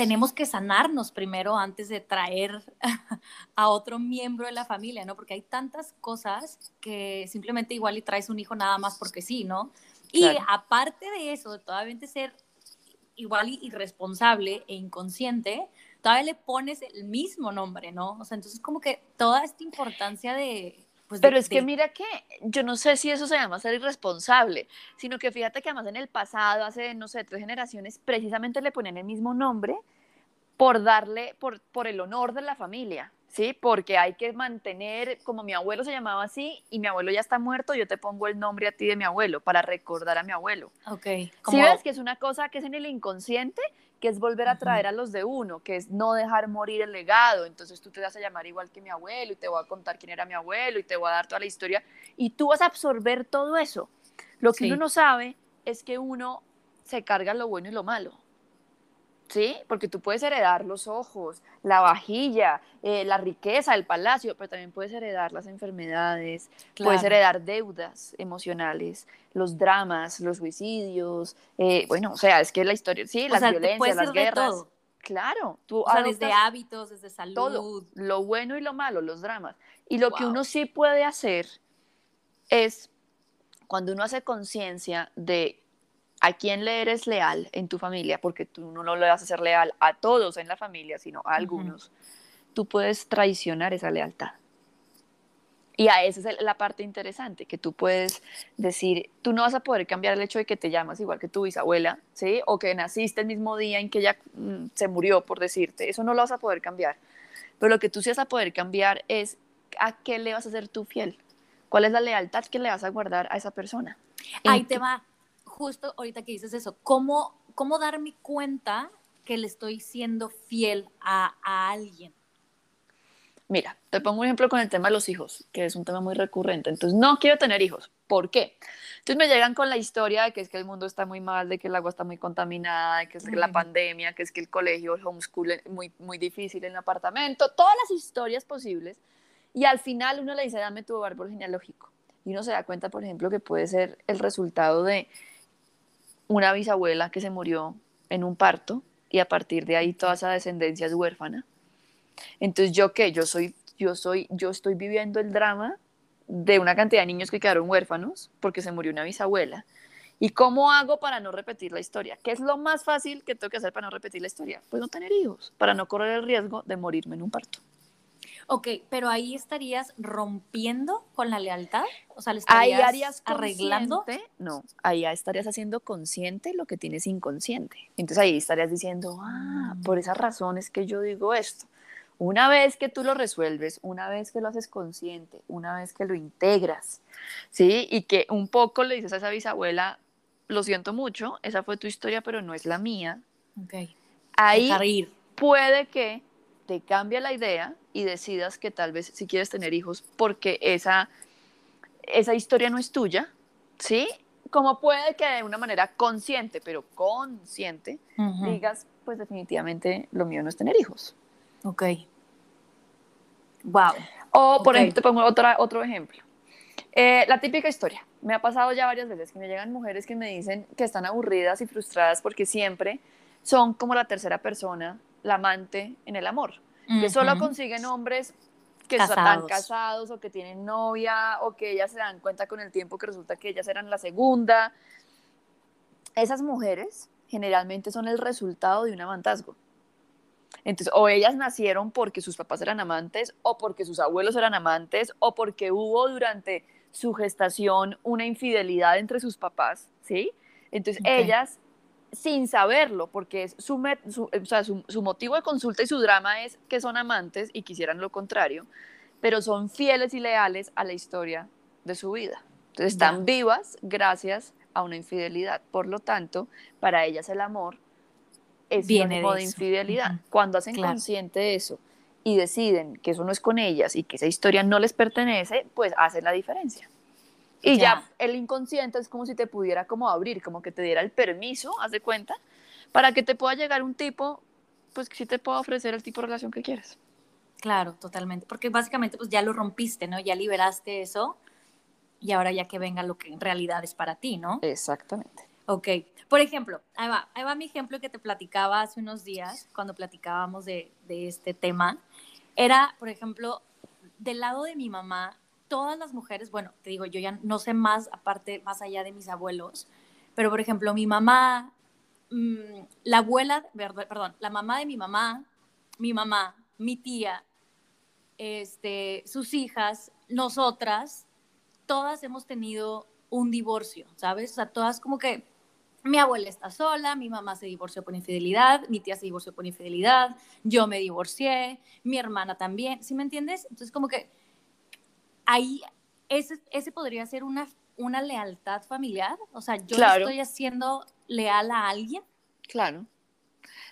[0.00, 2.62] tenemos que sanarnos primero antes de traer
[3.54, 5.14] a otro miembro de la familia, ¿no?
[5.14, 9.44] Porque hay tantas cosas que simplemente igual y traes un hijo nada más porque sí,
[9.44, 9.70] ¿no?
[10.12, 12.34] Y aparte de eso, de todavía ser
[13.14, 15.68] igual irresponsable e inconsciente,
[16.00, 18.18] todavía le pones el mismo nombre, ¿no?
[18.20, 20.86] O sea, entonces como que toda esta importancia de...
[21.08, 22.04] Pues, Pero es que mira que
[22.42, 25.96] yo no sé si eso se llama ser irresponsable, sino que fíjate que además en
[25.96, 29.76] el pasado, hace, no sé, tres generaciones, precisamente le ponían el mismo nombre
[30.56, 33.12] por darle, por, por el honor de la familia.
[33.30, 33.56] ¿Sí?
[33.58, 37.38] Porque hay que mantener, como mi abuelo se llamaba así y mi abuelo ya está
[37.38, 40.32] muerto, yo te pongo el nombre a ti de mi abuelo para recordar a mi
[40.32, 40.72] abuelo.
[40.86, 41.06] Ok.
[41.48, 43.62] Si ves que es una cosa que es en el inconsciente,
[44.00, 46.90] que es volver a traer a los de uno, que es no dejar morir el
[46.90, 47.44] legado.
[47.44, 49.98] Entonces tú te vas a llamar igual que mi abuelo y te voy a contar
[49.98, 51.82] quién era mi abuelo y te voy a dar toda la historia
[52.16, 53.88] y tú vas a absorber todo eso.
[54.40, 56.42] Lo que uno no sabe es que uno
[56.84, 58.12] se carga lo bueno y lo malo.
[59.30, 59.56] ¿Sí?
[59.68, 64.72] Porque tú puedes heredar los ojos, la vajilla, eh, la riqueza, el palacio, pero también
[64.72, 72.16] puedes heredar las enfermedades, puedes heredar deudas emocionales, los dramas, los suicidios, eh, bueno, o
[72.16, 74.64] sea, es que la historia, sí, las violencias, las guerras.
[74.98, 77.34] Claro, tú o sea, desde hábitos, desde salud.
[77.34, 79.56] Todo, lo bueno y lo malo, los dramas.
[79.88, 81.46] Y lo que uno sí puede hacer
[82.50, 82.90] es,
[83.66, 85.59] cuando uno hace conciencia de
[86.20, 89.40] a quién le eres leal en tu familia, porque tú no lo vas a ser
[89.40, 91.90] leal a todos en la familia, sino a algunos,
[92.52, 94.32] tú puedes traicionar esa lealtad.
[95.76, 98.22] Y a esa es la parte interesante, que tú puedes
[98.58, 101.28] decir, tú no vas a poder cambiar el hecho de que te llamas igual que
[101.28, 102.42] tu bisabuela, ¿sí?
[102.46, 105.88] O que naciste el mismo día en que ella mm, se murió, por decirte.
[105.88, 106.96] Eso no lo vas a poder cambiar.
[107.58, 109.38] Pero lo que tú sí vas a poder cambiar es
[109.78, 111.16] a qué le vas a ser tú fiel.
[111.70, 113.96] ¿Cuál es la lealtad que le vas a guardar a esa persona?
[114.44, 115.02] Ahí te va
[115.60, 118.90] justo ahorita que dices eso, ¿cómo, cómo darme cuenta
[119.26, 122.14] que le estoy siendo fiel a, alguien?
[123.46, 126.00] Mira, te pongo un ejemplo con el tema de los hijos, que es un tema
[126.00, 126.70] muy recurrente.
[126.70, 127.90] Entonces, no quiero tener hijos.
[128.06, 128.56] ¿Por qué?
[129.00, 131.50] Entonces me llegan con la historia de que es que el mundo está muy mal,
[131.50, 134.32] de que el agua está muy contaminada, de que es que la pandemia, que es
[134.32, 138.46] que el colegio, el homeschool es muy, muy difícil en el apartamento, todas las historias
[138.46, 138.96] posibles.
[139.52, 141.90] Y al final uno le dice, dame tu árbol genealógico.
[142.24, 145.08] Y uno se da cuenta, por ejemplo, que puede ser el resultado de
[146.30, 147.74] una bisabuela que se murió
[148.08, 151.44] en un parto y a partir de ahí toda esa descendencia es huérfana.
[152.38, 153.10] Entonces, ¿yo qué?
[153.10, 155.76] Yo soy, yo soy, yo estoy viviendo el drama
[156.28, 159.66] de una cantidad de niños que quedaron huérfanos porque se murió una bisabuela.
[160.20, 162.16] ¿Y cómo hago para no repetir la historia?
[162.22, 164.62] ¿Qué es lo más fácil que tengo que hacer para no repetir la historia?
[164.70, 167.58] Pues no tener hijos, para no correr el riesgo de morirme en un parto.
[168.52, 174.04] Ok, pero ahí estarías rompiendo con la lealtad, o sea, le estarías ahí arreglando.
[174.38, 177.76] No, ahí estarías haciendo consciente lo que tienes inconsciente.
[177.96, 181.66] Entonces ahí estarías diciendo, ah, por esas razones que yo digo esto.
[182.18, 186.04] Una vez que tú lo resuelves, una vez que lo haces consciente, una vez que
[186.04, 187.02] lo integras,
[187.50, 187.86] ¿sí?
[187.88, 190.00] Y que un poco le dices a esa bisabuela,
[190.48, 193.20] lo siento mucho, esa fue tu historia, pero no es la mía.
[193.64, 193.94] Okay.
[194.36, 196.20] Ahí puede que
[196.66, 201.08] te cambie la idea y decidas que tal vez si quieres tener hijos porque esa,
[202.02, 203.30] esa historia no es tuya,
[203.78, 204.08] ¿sí?
[204.50, 207.98] Como puede que de una manera consciente, pero consciente,
[208.44, 211.14] digas, pues definitivamente lo mío no es tener hijos.
[211.64, 211.84] Ok.
[213.62, 213.92] Wow.
[214.32, 216.22] O, por ejemplo, te pongo otra, otro ejemplo.
[216.92, 218.04] Eh, la típica historia.
[218.22, 221.06] Me ha pasado ya varias veces que me llegan mujeres que me dicen que están
[221.06, 223.00] aburridas y frustradas porque siempre
[223.42, 226.54] son como la tercera persona, la amante en el amor.
[226.90, 228.34] Que solo consiguen hombres
[228.88, 232.72] que están casados o que tienen novia o que ellas se dan cuenta con el
[232.72, 234.72] tiempo que resulta que ellas eran la segunda.
[236.16, 239.54] Esas mujeres generalmente son el resultado de un amantazgo.
[240.64, 245.12] Entonces, o ellas nacieron porque sus papás eran amantes, o porque sus abuelos eran amantes,
[245.20, 250.32] o porque hubo durante su gestación una infidelidad entre sus papás, ¿sí?
[250.72, 251.58] Entonces, ellas,
[252.12, 253.80] sin saberlo, porque es su,
[254.88, 258.66] su, motivo de consulta y su drama es que son amantes y quisieran lo contrario,
[259.20, 261.48] pero son fieles y leales a la historia
[261.84, 262.42] de su vida.
[262.70, 265.60] Entonces, están vivas gracias a una infidelidad.
[265.70, 267.76] Por lo tanto, para ellas el amor
[268.70, 270.20] es Viene de, infidelidad.
[270.30, 271.78] Cuando hacen consciente de eso
[272.22, 275.66] y deciden que eso no es con ellas y que esa historia no les pertenece,
[275.74, 276.88] pues hacen la diferencia.
[277.62, 278.08] Y ya.
[278.18, 281.78] el inconsciente es como si te pudiera como abrir, como que te diera el permiso,
[281.80, 282.34] haz de cuenta,
[282.92, 284.42] para que te pueda llegar un tipo,
[284.92, 286.98] pues que sí te pueda ofrecer el tipo de relación que quieres.
[287.60, 290.18] Claro, totalmente, porque básicamente pues ya lo rompiste, ¿no?
[290.18, 291.36] Ya liberaste eso
[292.20, 294.58] y ahora ya que venga lo que en realidad es para ti, ¿no?
[294.62, 295.46] Exactamente.
[295.66, 295.88] Ok,
[296.28, 299.94] por ejemplo, ahí va, ahí va mi ejemplo que te platicaba hace unos días, cuando
[299.94, 301.98] platicábamos de, de este tema.
[302.56, 303.62] Era, por ejemplo,
[304.18, 305.36] del lado de mi mamá,
[305.70, 309.12] todas las mujeres, bueno, te digo, yo ya no sé más, aparte, más allá de
[309.12, 309.86] mis abuelos,
[310.34, 311.72] pero por ejemplo, mi mamá,
[312.30, 315.44] mm, la abuela, perdón, la mamá de mi mamá,
[315.98, 317.44] mi mamá, mi tía,
[318.36, 321.28] este, sus hijas, nosotras,
[321.86, 324.50] todas hemos tenido un divorcio, ¿sabes?
[324.50, 325.46] O sea, todas como que
[326.02, 329.66] mi abuela está sola, mi mamá se divorció por infidelidad, mi tía se divorció por
[329.66, 333.66] infidelidad, yo me divorcié, mi hermana también, ¿sí me entiendes?
[333.70, 334.30] Entonces como que
[335.50, 335.82] ahí
[336.28, 341.88] ese, ese podría ser una, una lealtad familiar, o sea, yo estoy haciendo leal a
[341.88, 342.22] alguien.
[342.62, 343.04] Claro,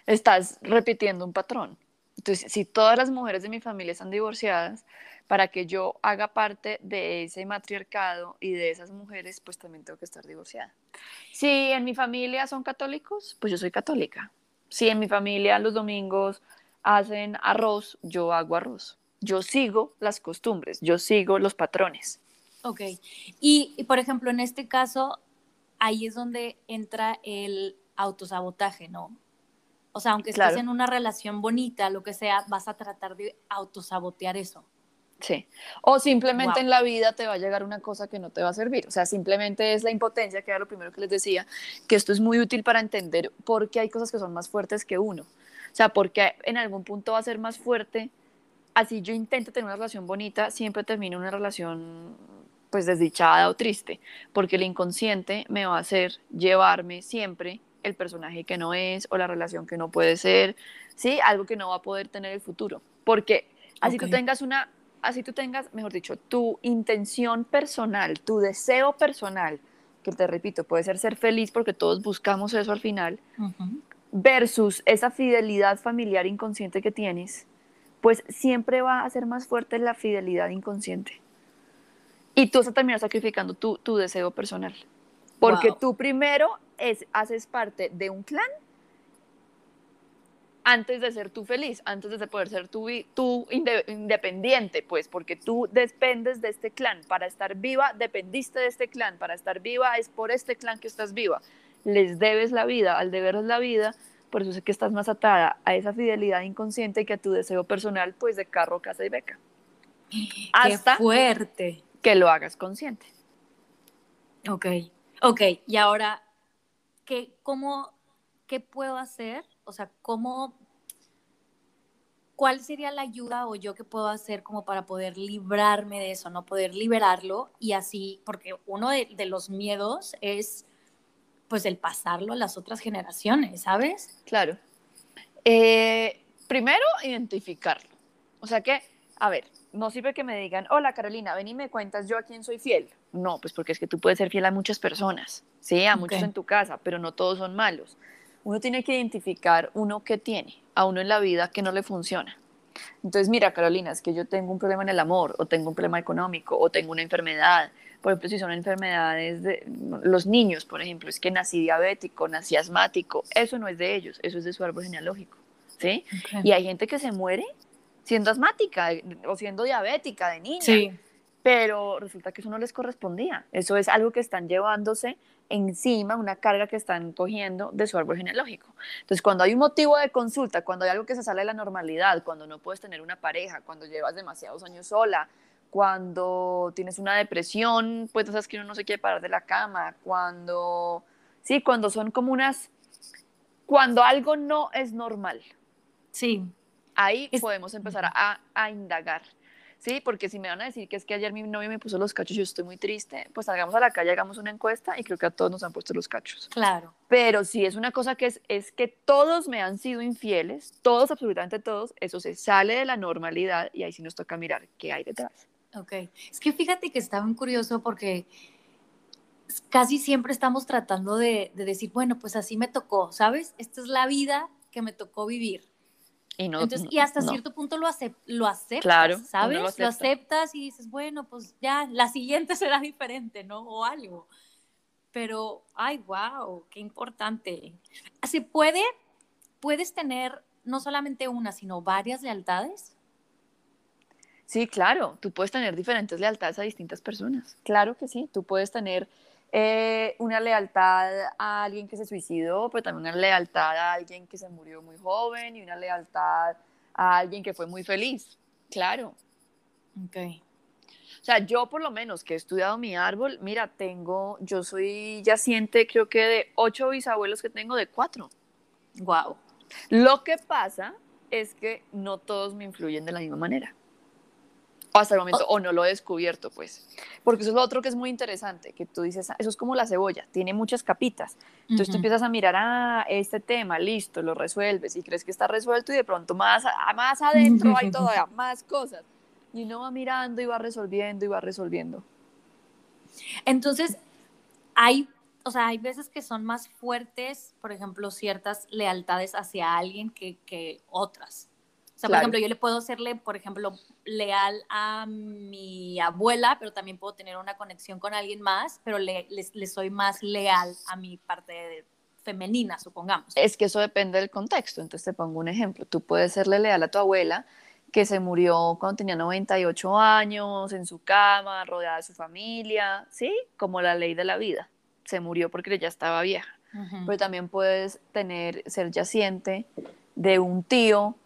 [0.07, 1.77] estás repitiendo un patrón.
[2.17, 4.85] Entonces, si todas las mujeres de mi familia están divorciadas,
[5.27, 9.99] para que yo haga parte de ese matriarcado y de esas mujeres, pues también tengo
[9.99, 10.75] que estar divorciada.
[11.33, 14.33] Si en mi familia son católicos, pues yo soy católica.
[14.71, 16.43] Si en mi familia los domingos
[16.83, 18.99] hacen arroz, yo hago arroz.
[19.21, 22.21] Yo sigo las costumbres, yo sigo los patrones.
[22.63, 22.83] Ok.
[23.41, 25.19] Y, por ejemplo, en este caso,
[25.79, 29.17] ahí es donde entra el autosabotaje, ¿no?
[29.93, 33.37] O sea, aunque estés en una relación bonita, lo que sea, vas a tratar de
[33.49, 34.65] autosabotear eso.
[35.21, 35.47] Sí.
[35.83, 38.51] O simplemente en la vida te va a llegar una cosa que no te va
[38.51, 38.87] a servir.
[38.87, 41.47] O sea, simplemente es la impotencia, que era lo primero que les decía,
[41.89, 44.85] que esto es muy útil para entender por qué hay cosas que son más fuertes
[44.85, 45.23] que uno.
[45.23, 48.11] O sea, porque en algún punto va a ser más fuerte.
[48.79, 52.15] Así yo intento tener una relación bonita, siempre termino una relación
[52.71, 53.99] pues desdichada o triste,
[54.33, 59.17] porque el inconsciente me va a hacer llevarme siempre el personaje que no es o
[59.17, 60.55] la relación que no puede ser,
[60.95, 61.19] ¿sí?
[61.25, 62.81] Algo que no va a poder tener el futuro.
[63.03, 63.49] Porque
[63.81, 64.69] así tú tengas una
[65.03, 69.59] así tú tengas, mejor dicho, tu intención personal, tu deseo personal,
[70.05, 73.19] que te repito, puede ser ser feliz porque todos buscamos eso al final,
[74.13, 77.49] versus esa fidelidad familiar inconsciente que tienes,
[78.01, 81.21] pues siempre va a ser más fuerte la fidelidad inconsciente.
[82.35, 84.75] Y tú vas a terminar sacrificando tu, tu deseo personal.
[85.41, 88.51] Porque tú primero es, haces parte de un clan
[90.71, 95.67] antes de ser tú feliz, antes de poder ser tú, tú independiente, pues, porque tú
[95.73, 97.01] dependes de este clan.
[97.09, 99.17] Para estar viva, dependiste de este clan.
[99.17, 101.41] Para estar viva, es por este clan que estás viva.
[101.85, 103.95] Les debes la vida, al deberles la vida,
[104.31, 107.65] por eso sé que estás más atada a esa fidelidad inconsciente que a tu deseo
[107.65, 109.39] personal, pues, de carro, casa y beca.
[110.53, 111.85] Hasta Qué fuerte.
[112.03, 113.07] que lo hagas consciente.
[114.49, 114.67] Ok.
[115.23, 116.23] Ok, y ahora,
[117.05, 117.93] ¿qué, cómo,
[118.47, 119.45] ¿qué puedo hacer?
[119.65, 120.55] O sea, ¿cómo,
[122.37, 126.31] cuál sería la ayuda o yo que puedo hacer como para poder librarme de eso,
[126.31, 130.68] no poder liberarlo y así, porque uno de, de los miedos es
[131.49, 134.23] pues el pasarlo a las otras generaciones, ¿sabes?
[134.27, 134.57] Claro.
[135.45, 137.89] Eh, primero, identificarlo.
[138.41, 138.83] O sea que,
[139.19, 142.23] a ver, no sirve que me digan, hola Carolina, ven y me cuentas yo a
[142.23, 142.89] quién soy fiel.
[143.13, 146.23] No, pues porque es que tú puedes ser fiel a muchas personas, sí, a muchos
[146.23, 147.97] en tu casa, pero no todos son malos.
[148.45, 151.83] Uno tiene que identificar uno que tiene, a uno en la vida que no le
[151.83, 152.37] funciona.
[153.03, 155.75] Entonces, mira, Carolina, es que yo tengo un problema en el amor, o tengo un
[155.75, 157.73] problema económico, o tengo una enfermedad.
[158.01, 159.65] Por ejemplo, si son enfermedades de
[160.03, 164.21] los niños, por ejemplo, es que nací diabético, nací asmático, eso no es de ellos,
[164.23, 165.37] eso es de su árbol genealógico,
[165.79, 166.05] ¿sí?
[166.45, 167.45] Y hay gente que se muere
[168.05, 168.91] siendo asmática
[169.27, 170.63] o siendo diabética de niña.
[170.63, 170.93] Sí.
[171.43, 173.47] Pero resulta que eso no les correspondía.
[173.53, 175.17] Eso es algo que están llevándose
[175.49, 178.75] encima, una carga que están cogiendo de su árbol genealógico.
[179.01, 181.55] Entonces, cuando hay un motivo de consulta, cuando hay algo que se sale de la
[181.55, 185.29] normalidad, cuando no puedes tener una pareja, cuando llevas demasiados años sola,
[185.71, 189.95] cuando tienes una depresión, pues sabes que uno no se quiere parar de la cama,
[190.03, 191.05] cuando,
[191.43, 192.71] sí, cuando son como unas,
[193.67, 195.43] cuando algo no es normal.
[196.11, 196.45] Sí.
[196.95, 199.23] Ahí podemos empezar a, a, indagar.
[199.79, 201.97] Sí, porque si me van a decir que es que ayer mi novio me puso
[201.97, 204.99] los cachos y yo estoy muy triste, pues salgamos a la calle, hagamos una encuesta
[204.99, 206.49] y creo que a todos nos han puesto los cachos.
[206.49, 206.93] Claro.
[207.07, 211.13] Pero si es una cosa que es, es que todos me han sido infieles, todos,
[211.13, 214.93] absolutamente todos, eso se sale de la normalidad y ahí sí nos toca mirar qué
[214.93, 215.47] hay detrás.
[215.75, 215.93] Ok,
[216.31, 218.27] es que fíjate que está muy curioso porque
[219.69, 223.55] casi siempre estamos tratando de, de decir, bueno, pues así me tocó, ¿sabes?
[223.59, 225.69] Esta es la vida que me tocó vivir
[226.41, 227.89] y, no, Entonces, y hasta cierto punto lo,
[228.27, 229.59] lo aceptas, claro, ¿sabes?
[229.77, 233.59] Lo, aceptas y dices, bueno, pues ya, la siguiente será diferente, ¿no?
[233.63, 234.29] O algo.
[235.11, 237.75] Pero, ay, wow, qué importante.
[238.23, 238.83] ¿Se puede,
[239.59, 242.97] puedes tener no solamente una, sino varias lealtades?
[244.49, 247.55] Sí, claro, tú puedes tener diferentes lealtades a distintas personas.
[247.65, 249.07] Claro que sí, tú puedes tener
[249.53, 254.39] eh, una lealtad a alguien que se suicidó, pero también una lealtad a alguien que
[254.39, 256.57] se murió muy joven y una lealtad
[256.95, 258.39] a alguien que fue muy feliz.
[258.71, 259.13] Claro.
[260.07, 260.17] Ok.
[260.17, 265.23] O sea, yo por lo menos que he estudiado mi árbol, mira, tengo, yo soy
[265.25, 268.31] yaciente, creo que de ocho bisabuelos que tengo, de cuatro.
[268.95, 269.37] Wow.
[269.91, 270.95] Lo que pasa
[271.31, 273.75] es que no todos me influyen de la misma manera
[274.93, 276.87] hasta el momento, o no lo he descubierto, pues.
[277.25, 279.75] Porque eso es lo otro que es muy interesante, que tú dices, eso es como
[279.75, 281.37] la cebolla, tiene muchas capitas.
[281.63, 285.47] Entonces tú empiezas a mirar, ah, este tema, listo, lo resuelves y crees que está
[285.47, 289.03] resuelto y de pronto más, más adentro hay todavía más cosas.
[289.53, 292.03] Y uno va mirando y va resolviendo y va resolviendo.
[293.45, 293.99] Entonces,
[294.75, 295.09] hay,
[295.45, 300.39] o sea, hay veces que son más fuertes, por ejemplo, ciertas lealtades hacia alguien que,
[300.47, 301.49] que otras.
[301.99, 303.73] O sea, por ejemplo, yo le puedo serle, por ejemplo,
[304.05, 309.27] leal a mi abuela, pero también puedo tener una conexión con alguien más, pero le,
[309.29, 311.85] le, soy más leal a mi parte
[312.23, 313.33] femenina, supongamos.
[313.35, 314.81] Es que eso depende del contexto.
[314.81, 315.87] Entonces te pongo un ejemplo.
[315.87, 317.47] Tú puedes serle leal a tu abuela,
[317.91, 323.35] que se murió cuando tenía 98 años, en su cama, rodeada de su familia, ¿sí?
[323.57, 324.71] Como la ley de la vida.
[325.05, 326.61] Se murió porque ya estaba vieja.
[327.07, 329.67] Pero también puedes tener, ser yaciente
[330.15, 331.17] de un tío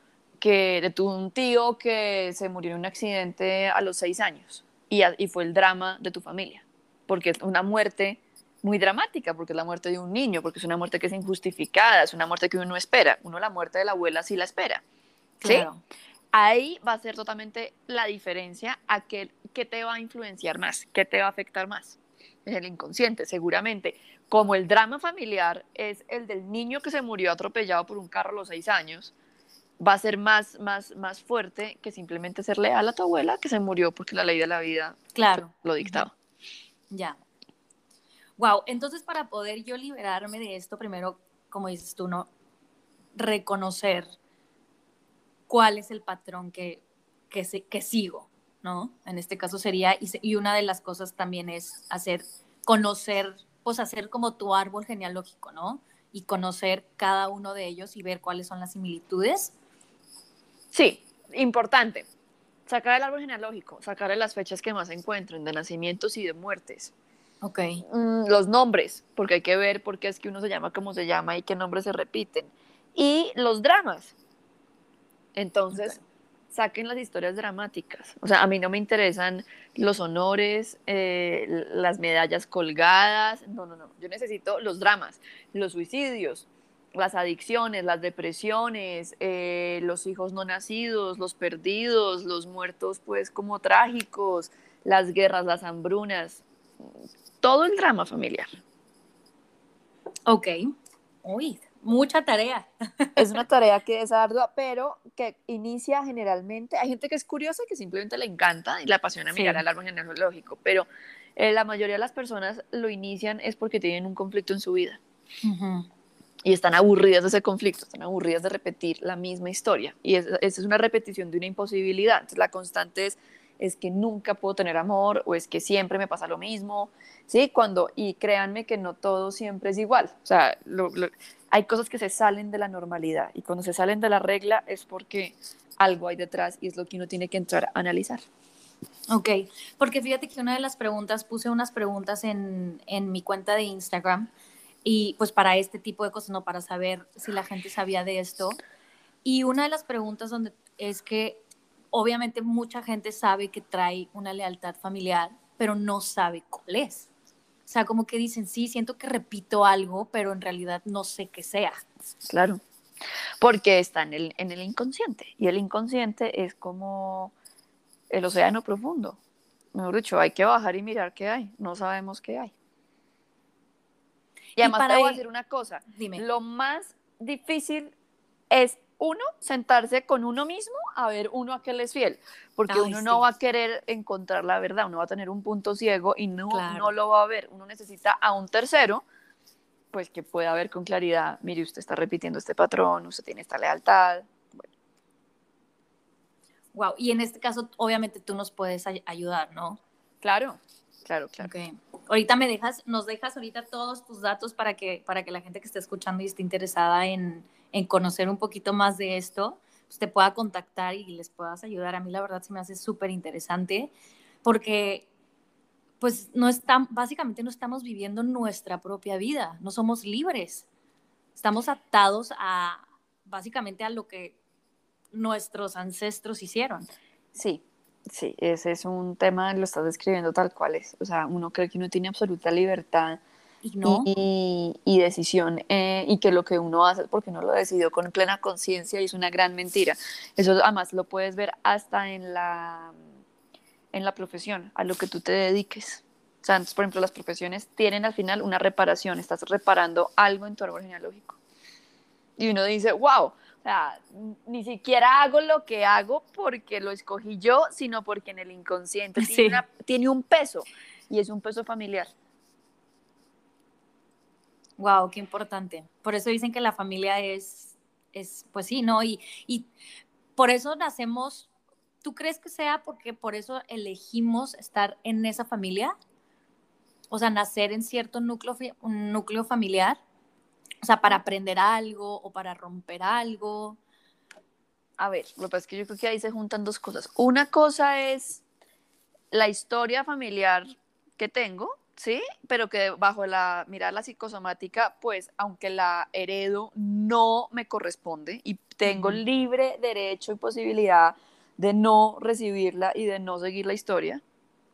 [0.42, 4.64] que de tu un tío que se murió en un accidente a los seis años
[4.88, 6.64] y, y fue el drama de tu familia,
[7.06, 8.18] porque es una muerte
[8.60, 11.12] muy dramática, porque es la muerte de un niño, porque es una muerte que es
[11.12, 13.20] injustificada, es una muerte que uno no espera.
[13.22, 14.82] Uno la muerte de la abuela sí la espera.
[15.44, 15.58] ¿sí?
[16.32, 20.88] Ahí va a ser totalmente la diferencia a qué, qué te va a influenciar más,
[20.92, 22.00] qué te va a afectar más.
[22.44, 23.94] Es el inconsciente, seguramente.
[24.28, 28.30] Como el drama familiar es el del niño que se murió atropellado por un carro
[28.30, 29.14] a los seis años,
[29.86, 33.48] va a ser más, más, más fuerte que simplemente ser leal a tu abuela que
[33.48, 35.52] se murió porque la ley de la vida claro.
[35.62, 36.16] lo dictaba.
[36.90, 37.16] Ya.
[38.36, 41.18] Wow, entonces para poder yo liberarme de esto, primero,
[41.50, 42.28] como dices tú, ¿no?
[43.14, 44.06] Reconocer
[45.48, 46.82] cuál es el patrón que,
[47.28, 48.30] que, que sigo,
[48.62, 48.92] ¿no?
[49.04, 52.22] En este caso sería, y, y una de las cosas también es hacer,
[52.64, 55.82] conocer, pues hacer como tu árbol genealógico, ¿no?
[56.12, 59.54] Y conocer cada uno de ellos y ver cuáles son las similitudes
[60.72, 61.04] Sí,
[61.34, 62.06] importante.
[62.64, 66.32] Sacar el árbol genealógico, sacar las fechas que más se encuentren de nacimientos y de
[66.32, 66.94] muertes.
[67.42, 67.60] Ok.
[67.92, 70.94] Mm, los nombres, porque hay que ver por qué es que uno se llama como
[70.94, 72.46] se llama y qué nombres se repiten.
[72.94, 74.14] Y los dramas.
[75.34, 76.00] Entonces,
[76.48, 78.16] saquen las historias dramáticas.
[78.20, 83.46] O sea, a mí no me interesan los honores, eh, las medallas colgadas.
[83.46, 83.90] No, no, no.
[84.00, 85.20] Yo necesito los dramas,
[85.52, 86.48] los suicidios,
[86.94, 93.58] las adicciones, las depresiones, eh, los hijos no nacidos, los perdidos, los muertos pues como
[93.58, 94.50] trágicos,
[94.84, 96.42] las guerras, las hambrunas,
[97.40, 98.48] todo el drama familiar.
[100.24, 100.48] Ok.
[101.22, 102.68] Uy, mucha tarea.
[103.16, 106.76] Es una tarea que es ardua, pero que inicia generalmente.
[106.76, 109.84] Hay gente que es curiosa que simplemente le encanta y le apasiona mirar al árbol
[109.84, 110.86] genealógico, pero
[111.36, 114.72] eh, la mayoría de las personas lo inician es porque tienen un conflicto en su
[114.72, 115.00] vida.
[116.44, 119.94] Y están aburridas de ese conflicto, están aburridas de repetir la misma historia.
[120.02, 122.16] Y esa es una repetición de una imposibilidad.
[122.16, 123.18] Entonces, la constante es
[123.62, 126.90] es que nunca puedo tener amor o es que siempre me pasa lo mismo,
[127.26, 127.48] ¿sí?
[127.48, 130.58] Cuando, y créanme que no todo siempre es igual, o sea,
[131.48, 134.64] hay cosas que se salen de la normalidad y cuando se salen de la regla
[134.66, 135.34] es porque
[135.76, 138.18] algo hay detrás y es lo que uno tiene que entrar a analizar.
[139.08, 139.28] Ok,
[139.78, 143.62] porque fíjate que una de las preguntas, puse unas preguntas en, en mi cuenta de
[143.62, 144.28] Instagram
[144.84, 148.18] y pues para este tipo de cosas, no para saber si la gente sabía de
[148.18, 148.50] esto.
[149.22, 151.38] Y una de las preguntas donde es que
[151.90, 157.08] obviamente mucha gente sabe que trae una lealtad familiar, pero no sabe cuál es.
[157.64, 161.28] O sea, como que dicen, sí, siento que repito algo, pero en realidad no sé
[161.28, 161.72] qué sea.
[162.28, 162.60] Claro,
[163.40, 165.26] porque está en el, en el inconsciente.
[165.38, 167.32] Y el inconsciente es como
[168.10, 169.16] el océano profundo.
[169.72, 171.50] Mejor dicho, hay que bajar y mirar qué hay.
[171.58, 172.52] No sabemos qué hay.
[174.56, 175.82] Y además te voy a decir una cosa.
[175.86, 176.20] Dime.
[176.20, 177.94] Lo más difícil
[178.48, 182.20] es uno, sentarse con uno mismo a ver uno a qué le es fiel,
[182.54, 185.74] porque uno no va a querer encontrar la verdad, uno va a tener un punto
[185.74, 189.02] ciego y no, no lo va a ver, uno necesita a un tercero,
[189.90, 193.58] pues que pueda ver con claridad, mire, usted está repitiendo este patrón, usted tiene esta
[193.58, 194.22] lealtad.
[196.74, 199.80] Wow, y en este caso, obviamente tú nos puedes ayudar, ¿no?
[200.20, 200.58] Claro,
[201.04, 201.50] claro, claro.
[202.12, 205.62] Ahorita me dejas, nos dejas ahorita todos tus datos para que, para que la gente
[205.62, 209.98] que esté escuchando y esté interesada en, en conocer un poquito más de esto, pues
[209.98, 211.94] te pueda contactar y les puedas ayudar.
[211.94, 213.90] A mí la verdad se me hace súper interesante
[214.42, 215.08] porque
[216.00, 220.66] pues no están, básicamente no estamos viviendo nuestra propia vida, no somos libres,
[221.34, 222.86] estamos atados a
[223.24, 224.36] básicamente a lo que
[225.12, 226.86] nuestros ancestros hicieron.
[227.32, 227.64] Sí,
[228.10, 231.68] sí, ese es un tema, lo estás describiendo tal cual es, o sea, uno cree
[231.68, 233.18] que uno tiene absoluta libertad
[233.62, 238.38] y, decisión eh, y que lo que uno hace porque uno lo decidió con plena
[238.38, 239.96] conciencia y es una gran mentira.
[240.36, 242.92] Eso además lo puedes ver hasta en la,
[243.92, 246.04] en la profesión, a lo que tú te dediques.
[246.40, 250.56] O sea, por ejemplo, las profesiones tienen al final una reparación, estás reparando algo en
[250.56, 251.36] tu árbol genealógico.
[252.36, 253.32] Y uno dice, wow,
[253.62, 253.96] o sea,
[254.44, 259.20] ni siquiera hago lo que hago porque lo escogí yo, sino porque en el inconsciente
[259.84, 260.64] tiene un peso
[261.08, 262.08] y es un peso familiar.
[264.78, 265.84] Wow, qué importante.
[266.02, 267.78] Por eso dicen que la familia es,
[268.12, 269.00] es pues sí, ¿no?
[269.04, 269.64] Y, y
[270.34, 271.48] por eso nacemos,
[272.02, 275.96] ¿tú crees que sea porque por eso elegimos estar en esa familia?
[277.10, 280.00] O sea, nacer en cierto núcleo, un núcleo familiar.
[280.80, 283.76] O sea, para aprender algo o para romper algo.
[284.96, 287.08] A ver, lo que pasa es que yo creo que ahí se juntan dos cosas.
[287.16, 288.42] Una cosa es
[289.30, 290.66] la historia familiar
[291.16, 292.22] que tengo, ¿sí?
[292.48, 298.54] Pero que bajo la mirar la psicosomática, pues aunque la heredo, no me corresponde y
[298.76, 301.16] tengo libre derecho y posibilidad
[301.56, 304.20] de no recibirla y de no seguir la historia,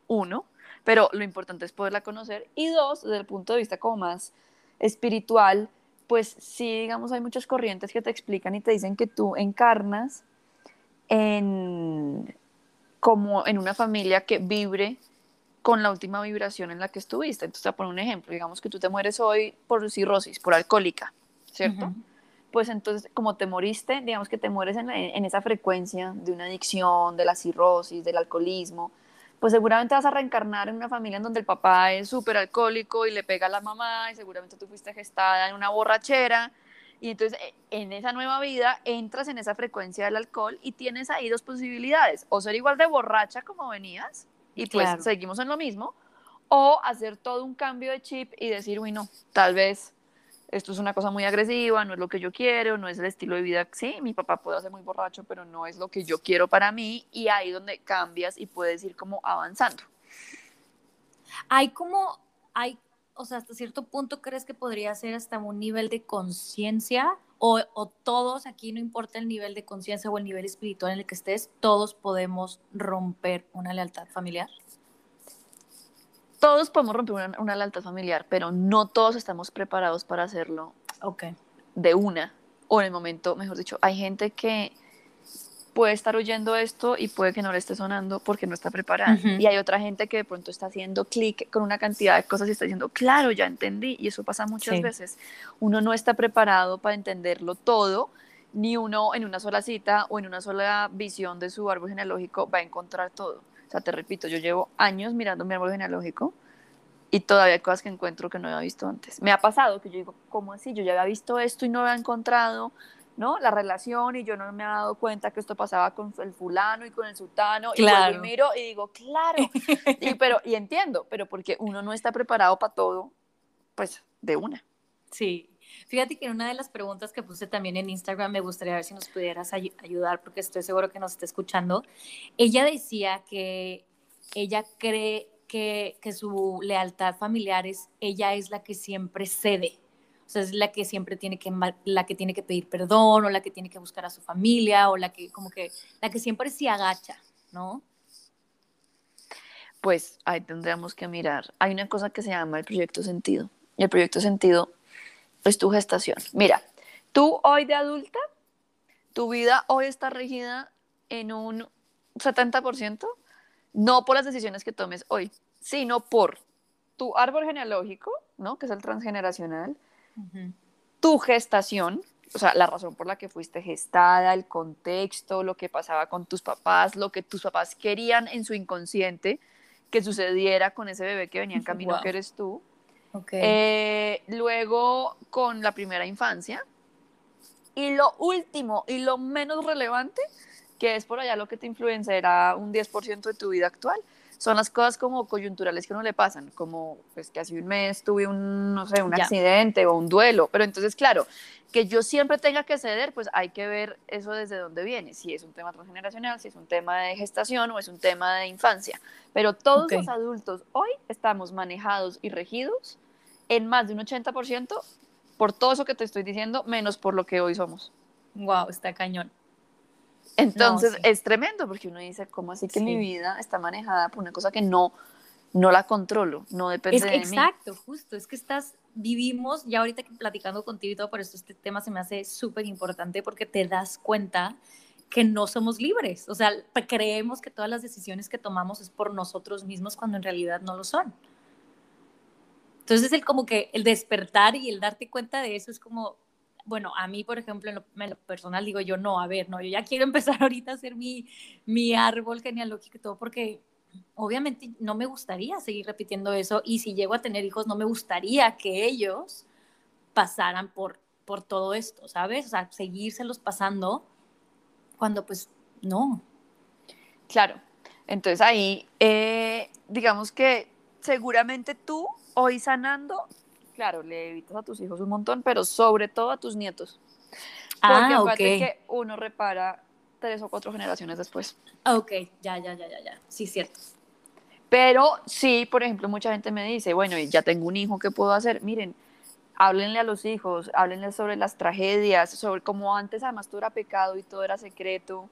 [0.06, 0.46] uno,
[0.84, 4.32] pero lo importante es poderla conocer y dos, desde el punto de vista como más
[4.78, 5.68] espiritual,
[6.08, 10.24] pues sí, digamos, hay muchas corrientes que te explican y te dicen que tú encarnas
[11.08, 12.34] en
[12.98, 14.96] como en una familia que vibre
[15.62, 17.44] con la última vibración en la que estuviste.
[17.44, 18.32] Entonces, te poner un ejemplo.
[18.32, 21.12] Digamos que tú te mueres hoy por cirrosis, por alcohólica,
[21.52, 21.92] ¿cierto?
[22.50, 26.46] Pues entonces, como te moriste, digamos que te mueres en, en, esa frecuencia de una
[26.46, 28.90] adicción, de la cirrosis, del alcoholismo,
[29.40, 33.06] pues seguramente vas a reencarnar en una familia en donde el papá es súper alcohólico
[33.06, 36.52] y le pega a la mamá y seguramente tú fuiste gestada en una borrachera.
[37.00, 41.10] Y entonces e, en esa nueva vida entras en esa frecuencia del alcohol y tienes
[41.10, 44.26] ahí dos posibilidades, o ser igual de borracha como venías,
[44.56, 45.94] y pues seguimos en lo mismo,
[46.48, 49.92] o hacer todo un cambio de chip y decir, uy, no, tal vez
[50.50, 53.04] esto es una cosa muy agresiva, no es lo que yo quiero, no es el
[53.04, 56.04] estilo de vida, sí, mi papá puede ser muy borracho, pero no es lo que
[56.04, 59.82] yo quiero para mí, y ahí donde cambias y puedes ir como avanzando.
[61.48, 62.18] Hay como,
[62.54, 62.78] hay,
[63.14, 67.60] o sea, hasta cierto punto crees que podría ser hasta un nivel de conciencia O,
[67.74, 71.06] o, todos, aquí no importa el nivel de conciencia o el nivel espiritual en el
[71.06, 74.48] que estés, todos podemos romper una lealtad familiar.
[76.40, 80.72] Todos podemos romper una, una lealtad familiar, pero no todos estamos preparados para hacerlo
[81.02, 81.34] okay.
[81.74, 82.32] de una
[82.68, 83.78] o en el momento, mejor dicho.
[83.80, 84.72] Hay gente que
[85.78, 89.16] puede estar oyendo esto y puede que no le esté sonando porque no está preparada.
[89.22, 92.48] Y hay otra gente que de pronto está haciendo clic con una cantidad de cosas
[92.48, 93.96] y está diciendo, claro, ya entendí.
[93.98, 95.18] Y eso pasa muchas veces.
[95.60, 98.10] Uno no está preparado para entenderlo todo,
[98.52, 102.50] ni uno en una sola cita o en una sola visión de su árbol genealógico
[102.50, 103.42] va a encontrar todo.
[103.68, 106.32] O sea, te repito, yo llevo años mirando mi árbol genealógico
[107.10, 109.22] y todavía hay cosas que encuentro que no había visto antes.
[109.22, 110.74] Me ha pasado que yo digo, ¿cómo así?
[110.74, 112.72] Yo ya había visto esto y no había encontrado
[113.18, 113.36] ¿no?
[113.40, 116.86] La relación y yo no me había dado cuenta que esto pasaba con el fulano
[116.86, 117.84] y con el sultano y
[118.20, 119.50] miro y digo, claro,
[120.00, 123.10] y, pero, y entiendo, pero porque uno no está preparado para todo,
[123.74, 124.64] pues de una.
[125.10, 125.50] Sí,
[125.86, 128.84] Fíjate que en una de las preguntas que puse también en Instagram, me gustaría ver
[128.84, 131.82] si nos pudieras ayudar, porque estoy seguro que nos está escuchando.
[132.36, 133.84] Ella decía que
[134.34, 139.78] ella cree que, que su lealtad familiar es, ella es la que siempre cede.
[140.26, 141.50] O sea, es la que siempre tiene que,
[141.84, 144.90] la que tiene que pedir perdón o la que tiene que buscar a su familia
[144.90, 147.18] o la que como que, la que siempre se agacha,
[147.50, 147.82] ¿no?
[149.80, 151.54] Pues ahí tendríamos que mirar.
[151.58, 153.48] Hay una cosa que se llama el proyecto sentido.
[153.78, 154.72] Y el proyecto sentido
[155.44, 156.18] es tu gestación.
[156.32, 156.62] Mira,
[157.12, 158.18] tú hoy de adulta,
[159.12, 160.70] tu vida hoy está regida
[161.08, 161.68] en un
[162.16, 163.06] 70%,
[163.72, 165.30] no por las decisiones que tomes hoy,
[165.60, 166.38] sino por
[166.96, 168.58] tu árbol genealógico, ¿no?
[168.58, 169.76] Que es el transgeneracional,
[171.00, 172.02] tu gestación,
[172.34, 176.26] o sea, la razón por la que fuiste gestada, el contexto, lo que pasaba con
[176.26, 179.40] tus papás, lo que tus papás querían en su inconsciente
[179.90, 182.62] que sucediera con ese bebé que venía en camino que eres tú.
[183.32, 186.64] Eh, luego con la primera infancia.
[187.74, 190.20] Y lo último y lo menos relevante,
[190.78, 194.00] que es por allá lo que te influenciará un 10% de tu vida actual,
[194.38, 198.04] son las cosas como coyunturales que no le pasan, como pues que hace un mes
[198.04, 201.26] tuve un, no sé, un accidente o un duelo, pero entonces claro,
[201.72, 205.34] que yo siempre tenga que ceder, pues hay que ver eso desde dónde viene, si
[205.34, 208.46] es un tema transgeneracional, si es un tema de gestación o es un tema de
[208.46, 209.00] infancia,
[209.32, 212.96] pero todos los adultos hoy estamos manejados y regidos
[213.48, 214.80] en más de un 80%
[215.36, 217.92] por todo eso que te estoy diciendo, menos por lo que hoy somos.
[218.34, 219.30] Wow, está cañón.
[220.36, 224.32] Entonces es tremendo porque uno dice, ¿cómo así que mi vida está manejada por una
[224.32, 224.92] cosa que no,
[225.52, 227.36] no la controlo, no depende de exacto, mí?
[227.36, 231.54] Exacto, justo, es que estás, vivimos, ya ahorita platicando contigo y todo, por eso este
[231.54, 234.54] tema se me hace súper importante porque te das cuenta
[235.08, 236.52] que no somos libres, o sea,
[236.86, 240.76] creemos que todas las decisiones que tomamos es por nosotros mismos cuando en realidad no
[240.76, 241.14] lo son.
[242.88, 246.16] Entonces el como que el despertar y el darte cuenta de eso es como,
[246.64, 247.74] bueno, a mí, por ejemplo, en
[248.08, 250.96] lo, personal digo yo, no, a ver, no, yo ya quiero empezar ahorita a hacer
[250.96, 251.28] mi,
[251.66, 253.60] mi árbol genealógico y todo, porque
[254.14, 257.84] obviamente no me gustaría seguir repitiendo eso y si llego a tener hijos, no me
[257.84, 259.44] gustaría que ellos
[260.14, 262.46] pasaran por, por todo esto, ¿sabes?
[262.46, 264.02] O sea, seguírselos pasando
[264.96, 265.50] cuando pues
[265.82, 266.22] no.
[267.28, 267.60] Claro,
[268.06, 270.70] entonces ahí, eh, digamos que
[271.00, 272.08] seguramente tú
[272.38, 273.26] hoy sanando
[273.78, 276.98] claro, le evitas a tus hijos un montón, pero sobre todo a tus nietos.
[277.80, 279.84] Porque ah, que uno repara
[280.18, 281.56] tres o cuatro generaciones después.
[281.86, 282.10] Ok,
[282.42, 283.20] ya, ya, ya, ya, ya.
[283.28, 283.78] Sí, cierto.
[284.68, 288.32] Pero sí, por ejemplo, mucha gente me dice, bueno, ya tengo un hijo, ¿qué puedo
[288.32, 288.64] hacer?
[288.64, 288.96] Miren,
[289.54, 294.16] háblenle a los hijos, háblenle sobre las tragedias, sobre cómo antes además todo era pecado
[294.16, 295.30] y todo era secreto,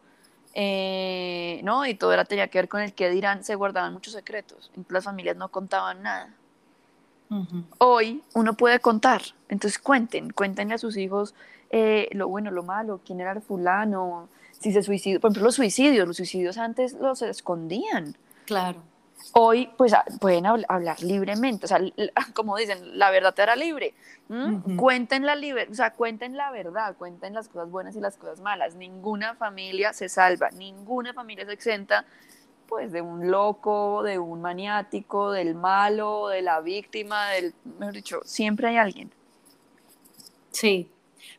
[0.55, 1.85] eh, ¿no?
[1.85, 5.03] Y todo era tenía que ver con el que dirán, se guardaban muchos secretos, las
[5.03, 6.33] familias no contaban nada.
[7.79, 11.35] Hoy uno puede contar, entonces cuenten, cuéntenle a sus hijos
[11.71, 15.57] eh, lo bueno, lo malo, quién era el fulano, si se suicidó, por ejemplo los
[15.57, 18.17] suicidios, los suicidios antes los escondían.
[18.45, 18.83] Claro.
[19.33, 21.81] Hoy pues pueden hablar libremente, o sea,
[22.35, 23.95] como dicen, la verdad te hará libre.
[24.77, 28.41] Cuenten la libre, o sea, cuenten la verdad, cuenten las cosas buenas y las cosas
[28.41, 28.75] malas.
[28.75, 32.05] Ninguna familia se salva, ninguna familia se exenta
[32.69, 38.21] pues de un loco, de un maniático, del malo, de la víctima, del, mejor dicho,
[38.25, 39.13] siempre hay alguien.
[40.51, 40.91] Sí,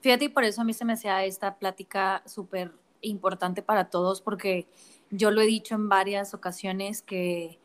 [0.02, 2.72] fíjate, y por eso a mí se me hacía esta plática súper
[3.02, 4.68] importante para todos, porque
[5.10, 7.60] yo lo he dicho en varias ocasiones que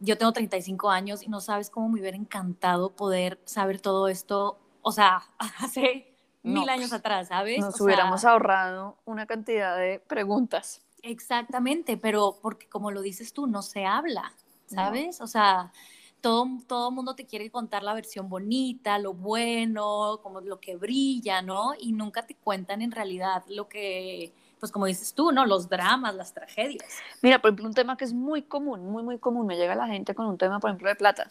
[0.00, 4.58] yo tengo 35 años y no sabes cómo me hubiera encantado poder saber todo esto,
[4.82, 5.22] o sea,
[5.58, 6.06] hace
[6.42, 7.60] mil años atrás, ¿sabes?
[7.60, 10.82] Nos hubiéramos ahorrado una cantidad de preguntas.
[11.02, 14.32] Exactamente, pero porque como lo dices tú, no se habla,
[14.66, 15.20] ¿sabes?
[15.20, 15.72] O sea,
[16.20, 21.42] todo, todo mundo te quiere contar la versión bonita, lo bueno, como lo que brilla,
[21.42, 21.72] ¿no?
[21.78, 25.46] Y nunca te cuentan en realidad lo que, pues como dices tú, ¿no?
[25.46, 26.86] Los dramas, las tragedias.
[27.22, 29.86] Mira, por ejemplo, un tema que es muy común, muy, muy común, me llega la
[29.86, 31.30] gente con un tema, por ejemplo, de plata,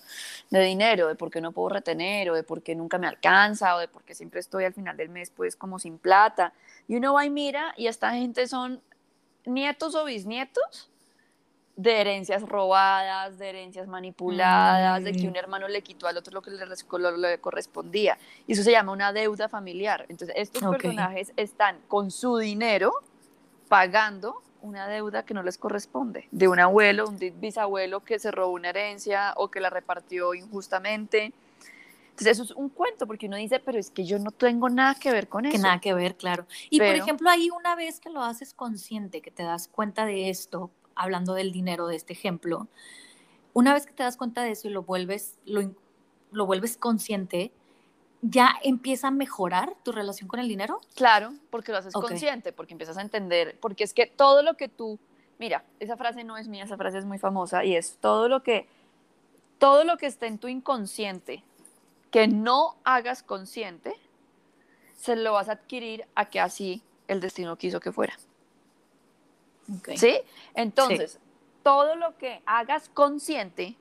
[0.50, 3.76] de dinero, de por qué no puedo retener, o de por qué nunca me alcanza,
[3.76, 6.54] o de por qué siempre estoy al final del mes, pues, como sin plata.
[6.88, 8.82] Y uno va y mira, y esta gente son
[9.50, 10.90] nietos o bisnietos
[11.80, 15.38] de herencias robadas, de herencias manipuladas, de que un mm.
[15.38, 18.18] hermano le quitó al otro lo que le, correspondía.
[18.48, 20.06] Y eso se llama una deuda familiar.
[20.10, 22.92] Entonces, estos personajes están con su dinero
[23.70, 28.52] pagando una deuda que no les corresponde, de un abuelo, un bisabuelo que se robó
[28.52, 31.32] una herencia o que la repartió injustamente.
[32.20, 34.96] Entonces eso es un cuento, porque uno dice, pero es que yo no tengo nada
[34.96, 35.56] que ver con eso.
[35.56, 36.46] Que nada que ver, claro.
[36.70, 40.30] Y por ejemplo, ahí una vez que lo haces consciente, que te das cuenta de
[40.30, 42.68] esto, hablando del dinero de este ejemplo,
[43.54, 45.74] una vez que te das cuenta de eso y lo vuelves, lo,
[46.32, 47.54] lo vuelves consciente,
[48.22, 50.82] ¿ya empieza a mejorar tu relación con el dinero?
[50.96, 54.68] Claro, porque lo haces consciente, porque empiezas a entender, porque es que todo lo que
[54.68, 55.00] tú,
[55.38, 58.44] mira, esa frase no es mía, esa frase es muy famosa y es todo lo
[58.44, 58.68] que,
[59.58, 61.44] todo lo que está en tu inconsciente
[62.12, 63.96] que no hagas consciente,
[64.96, 68.14] se lo vas a adquirir a que así el destino quiso que fuera.
[69.96, 70.20] ¿Sí?
[70.56, 71.20] Entonces,
[71.64, 73.76] todo lo que hagas consciente,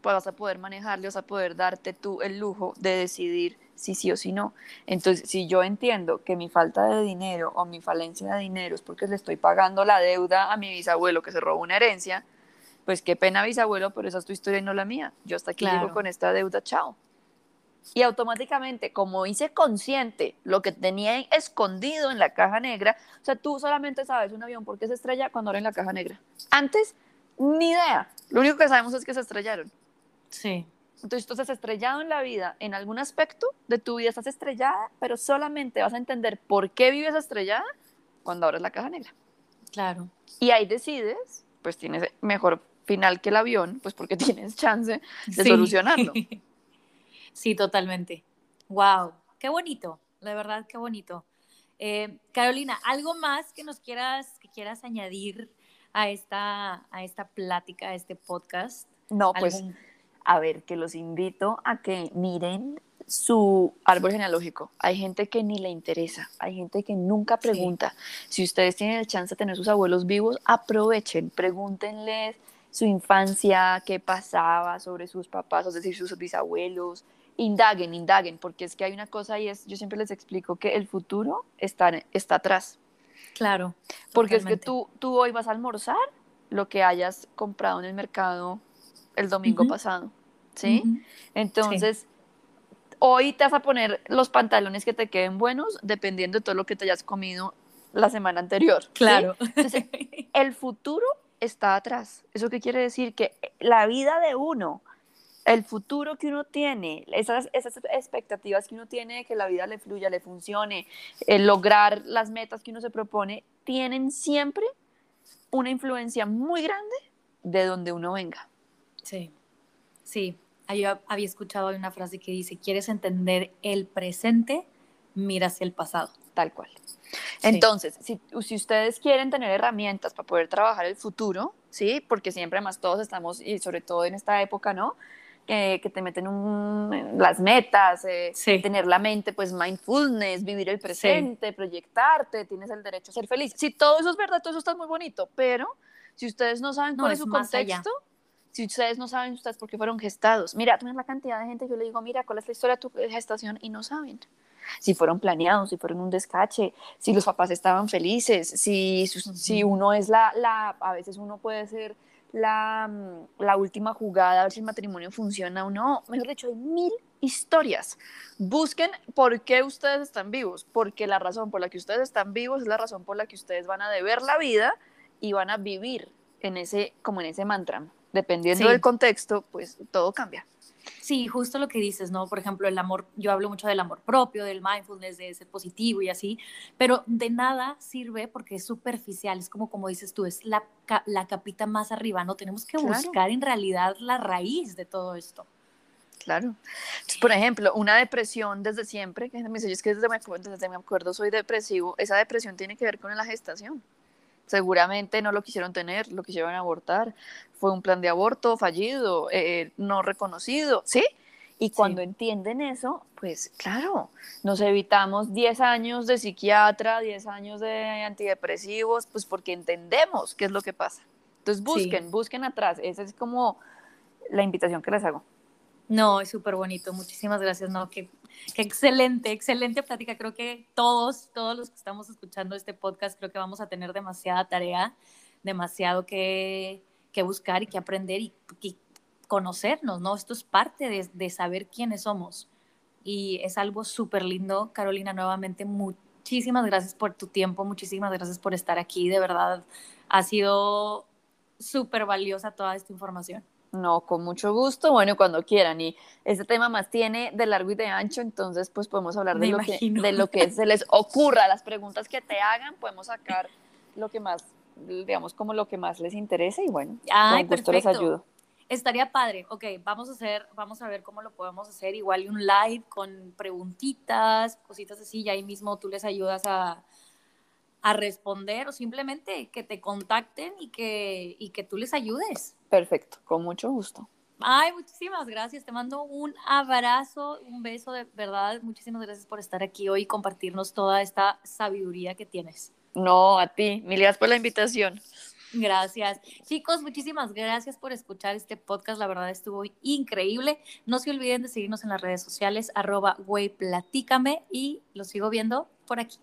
[0.00, 3.94] pues vas a poder manejarlo, vas a poder darte tú el lujo de decidir si
[3.94, 4.52] sí o si no.
[4.86, 8.82] Entonces, si yo entiendo que mi falta de dinero o mi falencia de dinero es
[8.82, 12.24] porque le estoy pagando la deuda a mi bisabuelo que se robó una herencia,
[12.84, 15.12] pues qué pena bisabuelo, pero esa es tu historia y no la mía.
[15.24, 16.96] Yo hasta aquí llego con esta deuda, chao
[17.94, 23.36] y automáticamente, como hice consciente lo que tenía escondido en la caja negra, o sea,
[23.36, 26.20] tú solamente sabes un avión por qué se estrella cuando abre en la caja negra.
[26.50, 26.94] Antes,
[27.38, 28.10] ni idea.
[28.30, 29.70] Lo único que sabemos es que se estrellaron.
[30.30, 30.66] Sí.
[30.96, 34.90] Entonces, tú estás estrellado en la vida, en algún aspecto de tu vida estás estrellada,
[34.98, 37.64] pero solamente vas a entender por qué vives estrellada
[38.22, 39.12] cuando abres la caja negra.
[39.72, 40.08] Claro.
[40.40, 45.44] Y ahí decides, pues tienes mejor final que el avión, pues porque tienes chance de
[45.44, 46.12] solucionarlo.
[47.36, 48.24] Sí, totalmente.
[48.70, 51.26] Wow, qué bonito, de verdad, qué bonito.
[51.78, 55.52] Eh, Carolina, ¿algo más que nos quieras, que quieras añadir
[55.92, 58.88] a esta, a esta plática, a este podcast?
[59.10, 59.62] No, pues,
[60.24, 64.70] a ver, que los invito a que miren su árbol genealógico.
[64.78, 67.94] Hay gente que ni le interesa, hay gente que nunca pregunta.
[68.30, 72.36] Si ustedes tienen el chance de tener sus abuelos vivos, aprovechen, pregúntenles
[72.70, 77.04] su infancia, qué pasaba sobre sus papás, es decir, sus bisabuelos,
[77.36, 80.74] indaguen, indaguen, porque es que hay una cosa y es, yo siempre les explico que
[80.74, 82.78] el futuro está, está atrás.
[83.34, 83.74] Claro.
[84.12, 85.96] Porque es que tú, tú hoy vas a almorzar
[86.50, 88.60] lo que hayas comprado en el mercado
[89.14, 90.10] el domingo pasado,
[90.54, 91.02] ¿sí?
[91.34, 92.06] Entonces,
[92.98, 96.66] hoy te vas a poner los pantalones que te queden buenos dependiendo de todo lo
[96.66, 97.54] que te hayas comido
[97.92, 98.84] la semana anterior.
[98.92, 99.36] Claro.
[99.40, 99.86] Entonces,
[100.34, 101.06] el futuro
[101.40, 102.24] está atrás.
[102.34, 103.14] ¿Eso qué quiere decir?
[103.14, 104.82] Que la vida de uno
[105.46, 109.66] el futuro que uno tiene, esas, esas expectativas que uno tiene de que la vida
[109.66, 110.86] le fluya, le funcione,
[111.26, 114.64] el lograr las metas que uno se propone, tienen siempre
[115.50, 116.96] una influencia muy grande
[117.44, 118.48] de donde uno venga.
[119.02, 119.30] Sí,
[120.02, 120.36] sí.
[120.68, 124.66] Yo había escuchado una frase que dice, ¿quieres entender el presente?
[125.14, 126.10] Mira hacia el pasado.
[126.34, 126.68] Tal cual.
[127.42, 132.04] Entonces, si, si, ustedes quieren tener herramientas para poder trabajar el futuro, ¿sí?
[132.06, 134.96] Porque siempre más todos estamos, y sobre todo en esta época, ¿no?
[135.46, 138.32] Que te meten un, las metas, eh,
[138.62, 143.54] tener la mente, pues mindfulness, vivir el presente, proyectarte, tienes el derecho a ser feliz.
[143.56, 145.68] Si todo eso es verdad, todo eso está muy bonito, pero
[146.16, 147.90] si ustedes no saben cuál es su contexto,
[148.50, 151.68] si ustedes no saben ustedes por qué fueron gestados, mira, tú la cantidad de gente,
[151.68, 153.58] yo le digo, mira, ¿cuál es la historia de tu gestación?
[153.60, 154.18] Y no saben.
[154.80, 159.92] Si fueron planeados, si fueron un descache, si los papás estaban felices, si, si uno
[159.92, 161.94] es la, la, a veces uno puede ser
[162.32, 166.02] la, mm, la, última jugada, a ver si el matrimonio funciona o no.
[166.08, 167.98] Mejor dicho, hay mil historias.
[168.38, 172.62] Busquen por qué ustedes están vivos, porque la razón por la que ustedes están vivos
[172.62, 174.74] es la razón por la que ustedes van a deber la vida
[175.20, 176.10] y van a vivir
[176.40, 177.84] en ese, como en ese mantra.
[178.12, 180.46] Dependiendo del contexto, pues todo cambia.
[181.06, 182.26] Sí, justo lo que dices, ¿no?
[182.26, 186.02] Por ejemplo, el amor, yo hablo mucho del amor propio, del mindfulness, de ser positivo
[186.02, 186.36] y así,
[186.78, 190.64] pero de nada sirve porque es superficial, es como, como dices tú, es la,
[191.04, 192.34] la capita más arriba, ¿no?
[192.34, 195.46] Tenemos que buscar en realidad la raíz de todo esto.
[196.24, 196.56] Claro.
[197.20, 201.14] por ejemplo, una depresión desde siempre, que me dice, es que desde desde me acuerdo
[201.14, 203.80] soy depresivo, esa depresión tiene que ver con la gestación.
[204.46, 207.14] Seguramente no lo quisieron tener, lo quisieron abortar,
[207.58, 211.04] fue un plan de aborto fallido, eh, no reconocido, ¿sí?
[211.58, 214.10] Y cuando entienden eso, pues claro,
[214.42, 220.50] nos evitamos 10 años de psiquiatra, 10 años de antidepresivos, pues porque entendemos qué es
[220.50, 221.02] lo que pasa.
[221.38, 222.78] Entonces busquen, busquen atrás.
[222.82, 223.58] Esa es como
[224.30, 225.22] la invitación que les hago.
[225.88, 226.92] No, es súper bonito.
[226.92, 227.70] Muchísimas gracias.
[227.70, 228.10] No, qué,
[228.54, 230.16] qué, excelente, excelente plática.
[230.16, 233.92] Creo que todos, todos los que estamos escuchando este podcast, creo que vamos a tener
[233.92, 234.94] demasiada tarea,
[235.42, 236.82] demasiado que,
[237.12, 238.76] que buscar y que aprender y, y
[239.26, 240.14] conocernos, ¿no?
[240.14, 242.48] Esto es parte de, saber quiénes somos.
[243.04, 244.70] Y es algo súper lindo.
[244.72, 249.08] Carolina, nuevamente, muchísimas gracias por tu tiempo, muchísimas gracias por estar aquí.
[249.08, 249.64] De verdad,
[250.08, 251.06] ha sido
[251.58, 253.44] súper valiosa toda esta información.
[253.76, 255.80] No, con mucho gusto, bueno, cuando quieran.
[255.80, 259.48] Y este tema más tiene de largo y de ancho, entonces pues podemos hablar de,
[259.48, 263.48] lo que, de lo que se les ocurra, las preguntas que te hagan, podemos sacar
[263.94, 264.44] lo que más,
[264.86, 268.24] digamos, como lo que más les interese y bueno, con gusto les ayudo.
[268.68, 272.40] Estaría padre, ok, vamos a hacer, vamos a ver cómo lo podemos hacer, igual un
[272.44, 276.82] live con preguntitas, cositas así, y ahí mismo tú les ayudas a,
[277.86, 282.56] a responder o simplemente que te contacten y que, y que tú les ayudes.
[282.68, 284.08] Perfecto, con mucho gusto.
[284.40, 285.64] Ay, muchísimas gracias.
[285.64, 288.60] Te mando un abrazo, un beso de verdad.
[288.62, 292.72] Muchísimas gracias por estar aquí hoy y compartirnos toda esta sabiduría que tienes.
[292.92, 293.82] No, a ti.
[293.86, 295.00] Mil gracias por la invitación.
[295.52, 296.20] Gracias.
[296.44, 298.98] Chicos, muchísimas gracias por escuchar este podcast.
[298.98, 300.58] La verdad estuvo increíble.
[300.86, 303.16] No se olviden de seguirnos en las redes sociales, arroba
[303.56, 306.14] platícame y los sigo viendo por aquí.